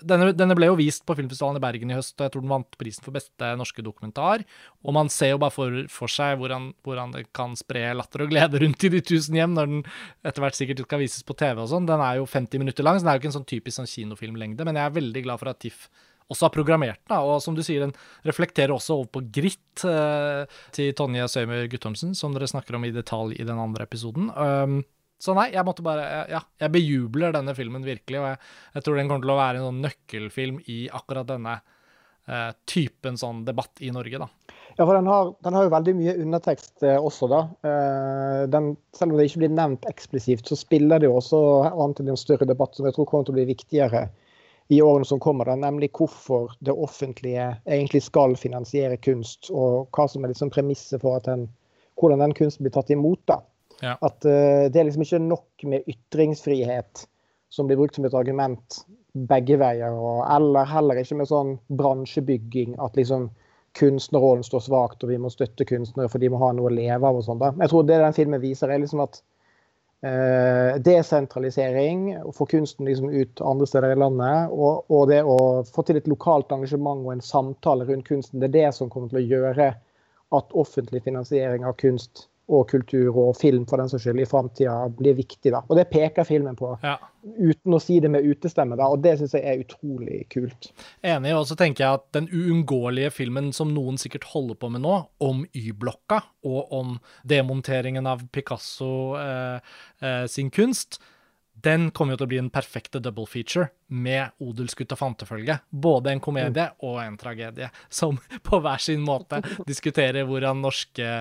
Denne, 0.00 0.30
denne 0.36 0.56
ble 0.58 0.70
jo 0.70 0.78
vist 0.78 1.04
på 1.08 1.16
filmfestivalen 1.18 1.60
i 1.60 1.64
Bergen 1.64 1.92
i 1.92 1.96
høst, 1.98 2.14
og 2.18 2.26
jeg 2.26 2.34
tror 2.34 2.44
den 2.44 2.54
vant 2.54 2.78
prisen 2.80 3.06
for 3.06 3.16
beste 3.16 3.50
norske 3.58 3.84
dokumentar. 3.84 4.46
Og 4.86 4.96
man 4.96 5.10
ser 5.12 5.34
jo 5.34 5.42
bare 5.42 5.54
for, 5.54 5.82
for 5.92 6.12
seg 6.12 6.38
hvordan, 6.40 6.72
hvordan, 6.86 7.16
det 7.16 7.26
kan 7.36 7.56
spre 7.58 7.88
latter 7.96 8.26
og 8.26 8.32
glede 8.32 8.62
rundt 8.62 8.88
i 8.88 8.92
de 8.92 9.02
tusen 9.12 9.38
hjem, 9.38 9.56
når 9.58 9.72
den 9.72 9.84
etter 10.28 10.44
hvert 10.44 10.58
sikkert 10.58 10.86
skal 10.86 11.02
vises 11.02 11.26
på 11.26 11.36
TV 11.38 11.64
og 11.64 11.70
sånn. 11.72 11.88
Den 11.90 12.04
er 12.04 12.20
jo 12.20 12.30
50 12.30 12.62
minutter 12.62 12.86
lang, 12.86 12.98
så 12.98 13.06
den 13.06 13.12
er 13.12 13.18
jo 13.18 13.24
ikke 13.24 13.32
en 13.32 13.40
sånn 13.40 13.52
typisk 13.56 13.80
sånn 13.80 13.92
kinofilmlengde, 13.92 14.66
men 14.68 14.78
jeg 14.78 14.88
er 14.88 14.98
veldig 15.00 15.26
glad 15.28 15.42
for 15.42 15.52
at 15.52 15.62
TIFF 15.62 15.86
også 16.32 16.48
har 16.48 16.54
programmert 16.54 17.00
den. 17.04 17.18
Og 17.20 17.42
som 17.44 17.56
du 17.56 17.62
sier, 17.64 17.84
den 17.84 17.94
reflekterer 18.28 18.74
også 18.74 18.98
over 18.98 19.10
på 19.18 19.24
Gritt 19.34 19.84
eh, 19.88 20.58
til 20.74 20.92
Tonje 20.98 21.28
Søymer 21.30 21.68
Guttormsen, 21.72 22.16
som 22.18 22.34
dere 22.34 22.50
snakker 22.50 22.78
om 22.78 22.88
i 22.88 22.94
detalj 22.94 23.36
i 23.38 23.46
den 23.48 23.60
andre 23.60 23.86
episoden. 23.88 24.32
Um, 24.36 24.80
så 25.22 25.36
nei, 25.38 25.52
jeg 25.54 25.62
måtte 25.66 25.84
bare 25.86 26.24
Ja, 26.32 26.40
jeg 26.58 26.74
bejubler 26.74 27.34
denne 27.34 27.54
filmen 27.54 27.84
virkelig, 27.86 28.18
og 28.18 28.26
jeg, 28.32 28.40
jeg 28.74 28.86
tror 28.86 28.98
den 28.98 29.12
kommer 29.12 29.26
til 29.26 29.34
å 29.34 29.38
være 29.38 29.60
en 29.60 29.68
sånn 29.68 29.84
nøkkelfilm 29.84 30.58
i 30.72 30.80
akkurat 30.90 31.28
denne 31.28 31.60
uh, 31.62 32.50
typen 32.66 33.20
sånn 33.20 33.44
debatt 33.46 33.84
i 33.84 33.92
Norge, 33.94 34.24
da. 34.24 34.58
Ja, 34.78 34.86
for 34.86 34.94
den 34.96 35.06
har, 35.06 35.34
den 35.44 35.56
har 35.56 35.66
jo 35.66 35.72
veldig 35.74 35.92
mye 35.98 36.14
undertekst 36.22 36.84
eh, 36.86 36.96
også, 36.96 37.28
da. 37.28 37.40
Eh, 37.68 38.42
den, 38.52 38.72
selv 38.96 39.12
om 39.12 39.20
det 39.20 39.26
ikke 39.28 39.42
blir 39.42 39.52
nevnt 39.52 39.84
eksplisitt, 39.90 40.46
så 40.48 40.56
spiller 40.56 41.02
det 41.02 41.10
jo 41.10 41.18
også 41.18 41.40
an 41.70 41.92
til 41.98 42.08
en 42.08 42.20
større 42.20 42.48
debatt 42.48 42.76
som 42.76 42.88
jeg 42.88 42.96
tror 42.96 43.08
kommer 43.10 43.28
til 43.28 43.34
å 43.34 43.40
bli 43.40 43.50
viktigere 43.50 44.06
i 44.72 44.82
årene 44.82 45.04
som 45.04 45.20
kommer, 45.20 45.44
da, 45.44 45.56
nemlig 45.60 45.90
hvorfor 45.92 46.54
det 46.64 46.72
offentlige 46.72 47.50
egentlig 47.66 48.00
skal 48.06 48.36
finansiere 48.40 48.96
kunst, 48.96 49.50
og 49.50 49.90
hva 49.92 50.06
som 50.08 50.24
er 50.24 50.32
liksom 50.32 50.52
premisset 50.54 51.02
for 51.02 51.20
den, 51.26 51.44
hvordan 52.00 52.22
den 52.24 52.32
kunsten 52.38 52.64
blir 52.64 52.72
tatt 52.72 52.92
imot. 52.94 53.20
da. 53.28 53.42
Ja. 53.82 53.98
At 54.00 54.24
uh, 54.24 54.70
det 54.72 54.80
er 54.80 54.88
liksom 54.88 55.04
ikke 55.04 55.20
nok 55.26 55.66
med 55.68 55.90
ytringsfrihet 55.92 57.04
som 57.52 57.68
blir 57.68 57.76
brukt 57.82 57.98
som 57.98 58.08
et 58.08 58.16
argument 58.16 58.80
begge 59.12 59.58
veier, 59.60 59.92
og, 59.92 60.22
eller 60.32 60.68
heller 60.70 61.02
ikke 61.02 61.20
med 61.20 61.28
sånn 61.28 61.58
bransjebygging, 61.68 62.78
at 62.80 62.96
liksom 62.96 63.28
kunstnerrollen 63.76 64.44
står 64.44 64.64
svakt, 64.70 65.04
og 65.04 65.12
vi 65.12 65.20
må 65.20 65.28
støtte 65.32 65.68
kunstnere 65.68 66.08
for 66.12 66.20
de 66.22 66.32
må 66.32 66.40
ha 66.40 66.52
noe 66.56 66.70
å 66.70 66.72
leve 66.72 66.96
av. 66.96 67.20
og 67.20 67.26
sånt. 67.28 67.44
Jeg 67.60 67.72
tror 67.72 67.84
det 67.88 68.00
den 68.00 68.16
filmen 68.16 68.40
viser, 68.40 68.72
er 68.72 68.80
liksom 68.80 69.04
at 69.04 69.20
desentralisering, 70.82 72.08
å 72.26 72.32
få 72.34 72.46
kunsten 72.50 72.88
liksom 72.88 73.12
ut 73.14 73.40
andre 73.46 73.68
steder 73.70 73.92
i 73.94 73.98
landet, 74.02 74.50
og, 74.50 74.82
og, 74.90 75.04
det 75.12 75.20
å 75.22 75.36
få 75.62 75.84
til 75.86 76.00
et 76.00 76.08
lokalt 76.10 76.50
engasjement 76.50 77.04
og 77.06 77.12
en 77.14 77.22
samtale 77.22 77.86
rundt 77.86 78.08
kunsten, 78.08 78.40
det 78.42 78.50
er 78.50 78.56
det 78.56 78.72
som 78.74 78.90
kommer 78.90 79.12
til 79.12 79.20
å 79.20 79.26
gjøre 79.36 79.68
at 80.32 80.56
offentlig 80.58 81.04
finansiering 81.04 81.62
av 81.68 81.76
kunst 81.78 82.26
og 82.52 82.68
kultur 82.70 83.16
og 83.16 83.36
film 83.38 83.64
for 83.68 83.80
den 83.80 83.90
saks 83.90 84.04
skyld 84.06 84.22
i 84.22 84.28
framtida 84.28 84.74
blir 84.98 85.16
viktig. 85.18 85.52
da. 85.54 85.62
Og 85.68 85.78
det 85.78 85.88
peker 85.92 86.26
filmen 86.28 86.56
på, 86.58 86.74
ja. 86.82 86.96
uten 87.22 87.76
å 87.76 87.80
si 87.82 87.98
det 88.02 88.10
med 88.12 88.26
utestemme. 88.26 88.76
da, 88.78 88.88
Og 88.92 89.02
det 89.04 89.16
syns 89.20 89.36
jeg 89.38 89.46
er 89.48 89.62
utrolig 89.64 90.24
kult. 90.32 90.72
Enig. 91.02 91.34
Og 91.38 91.46
så 91.50 91.56
tenker 91.58 91.84
jeg 91.84 92.00
at 92.00 92.06
den 92.18 92.28
uunngåelige 92.32 93.12
filmen 93.14 93.52
som 93.56 93.72
noen 93.74 94.00
sikkert 94.00 94.28
holder 94.34 94.58
på 94.60 94.72
med 94.74 94.84
nå, 94.84 94.98
om 95.22 95.46
Y-blokka 95.56 96.22
og 96.48 96.76
om 96.76 96.98
demonteringen 97.28 98.06
av 98.08 98.26
Picasso 98.32 98.92
eh, 99.18 99.74
eh, 100.02 100.24
sin 100.30 100.50
kunst, 100.52 101.00
den 101.62 101.90
kommer 101.94 102.14
jo 102.14 102.22
til 102.22 102.26
å 102.26 102.30
bli 102.32 102.40
en 102.40 102.50
perfekte 102.52 103.00
double 103.02 103.28
feature 103.28 103.68
med 103.92 104.32
Odelsgutta 104.42 104.96
fantefølge. 104.98 105.58
Både 105.70 106.10
en 106.12 106.22
komedie 106.22 106.64
mm. 106.72 106.80
og 106.88 106.98
en 107.04 107.18
tragedie, 107.20 107.68
som 107.92 108.18
på 108.42 108.60
hver 108.64 108.82
sin 108.82 109.04
måte 109.04 109.42
diskuterer 109.70 110.26
hvordan 110.28 110.62
norske 110.64 111.12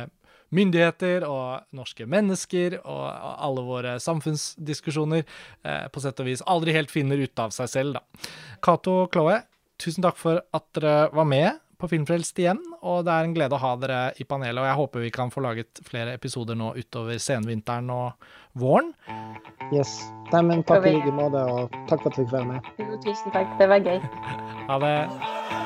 myndigheter 0.55 1.25
og 1.27 1.65
norske 1.75 2.07
mennesker 2.09 2.77
og 2.81 3.05
alle 3.11 3.65
våre 3.65 3.95
samfunnsdiskusjoner 4.03 5.23
eh, 5.23 5.87
på 5.91 6.03
sett 6.03 6.19
og 6.21 6.29
vis 6.29 6.43
aldri 6.49 6.75
helt 6.75 6.91
finner 6.91 7.21
ut 7.21 7.43
av 7.43 7.55
seg 7.55 7.71
selv, 7.71 7.99
da. 7.99 8.31
Cato 8.63 9.01
og 9.05 9.11
Chloé, 9.15 9.41
tusen 9.81 10.05
takk 10.05 10.19
for 10.19 10.43
at 10.43 10.67
dere 10.77 11.09
var 11.15 11.27
med 11.29 11.61
på 11.81 11.89
Filmfrelst 11.89 12.37
igjen, 12.37 12.59
og 12.85 13.07
det 13.07 13.13
er 13.13 13.25
en 13.25 13.33
glede 13.33 13.57
å 13.57 13.61
ha 13.63 13.71
dere 13.81 14.01
i 14.21 14.25
panelet. 14.29 14.61
Og 14.61 14.67
jeg 14.69 14.77
håper 14.81 15.05
vi 15.07 15.13
kan 15.15 15.33
få 15.33 15.41
laget 15.41 15.81
flere 15.87 16.13
episoder 16.17 16.57
nå 16.59 16.75
utover 16.77 17.17
senvinteren 17.21 17.89
og 17.95 18.29
våren. 18.61 18.93
Yes. 19.73 19.95
Nei, 20.29 20.43
men 20.51 20.61
takk 20.67 20.85
i 20.85 20.93
like 20.99 21.15
måte, 21.17 21.41
og 21.41 21.73
takk 21.89 22.05
for 22.05 22.11
at 22.11 22.19
du 22.19 22.21
fikk 22.21 22.35
være 22.35 22.51
med. 22.53 22.71
Jo, 22.77 23.01
tusen 23.07 23.33
takk. 23.33 23.57
Det 23.61 23.71
var 23.71 23.81
gøy. 23.89 23.97
Ha 24.71 24.77
det. 24.79 25.60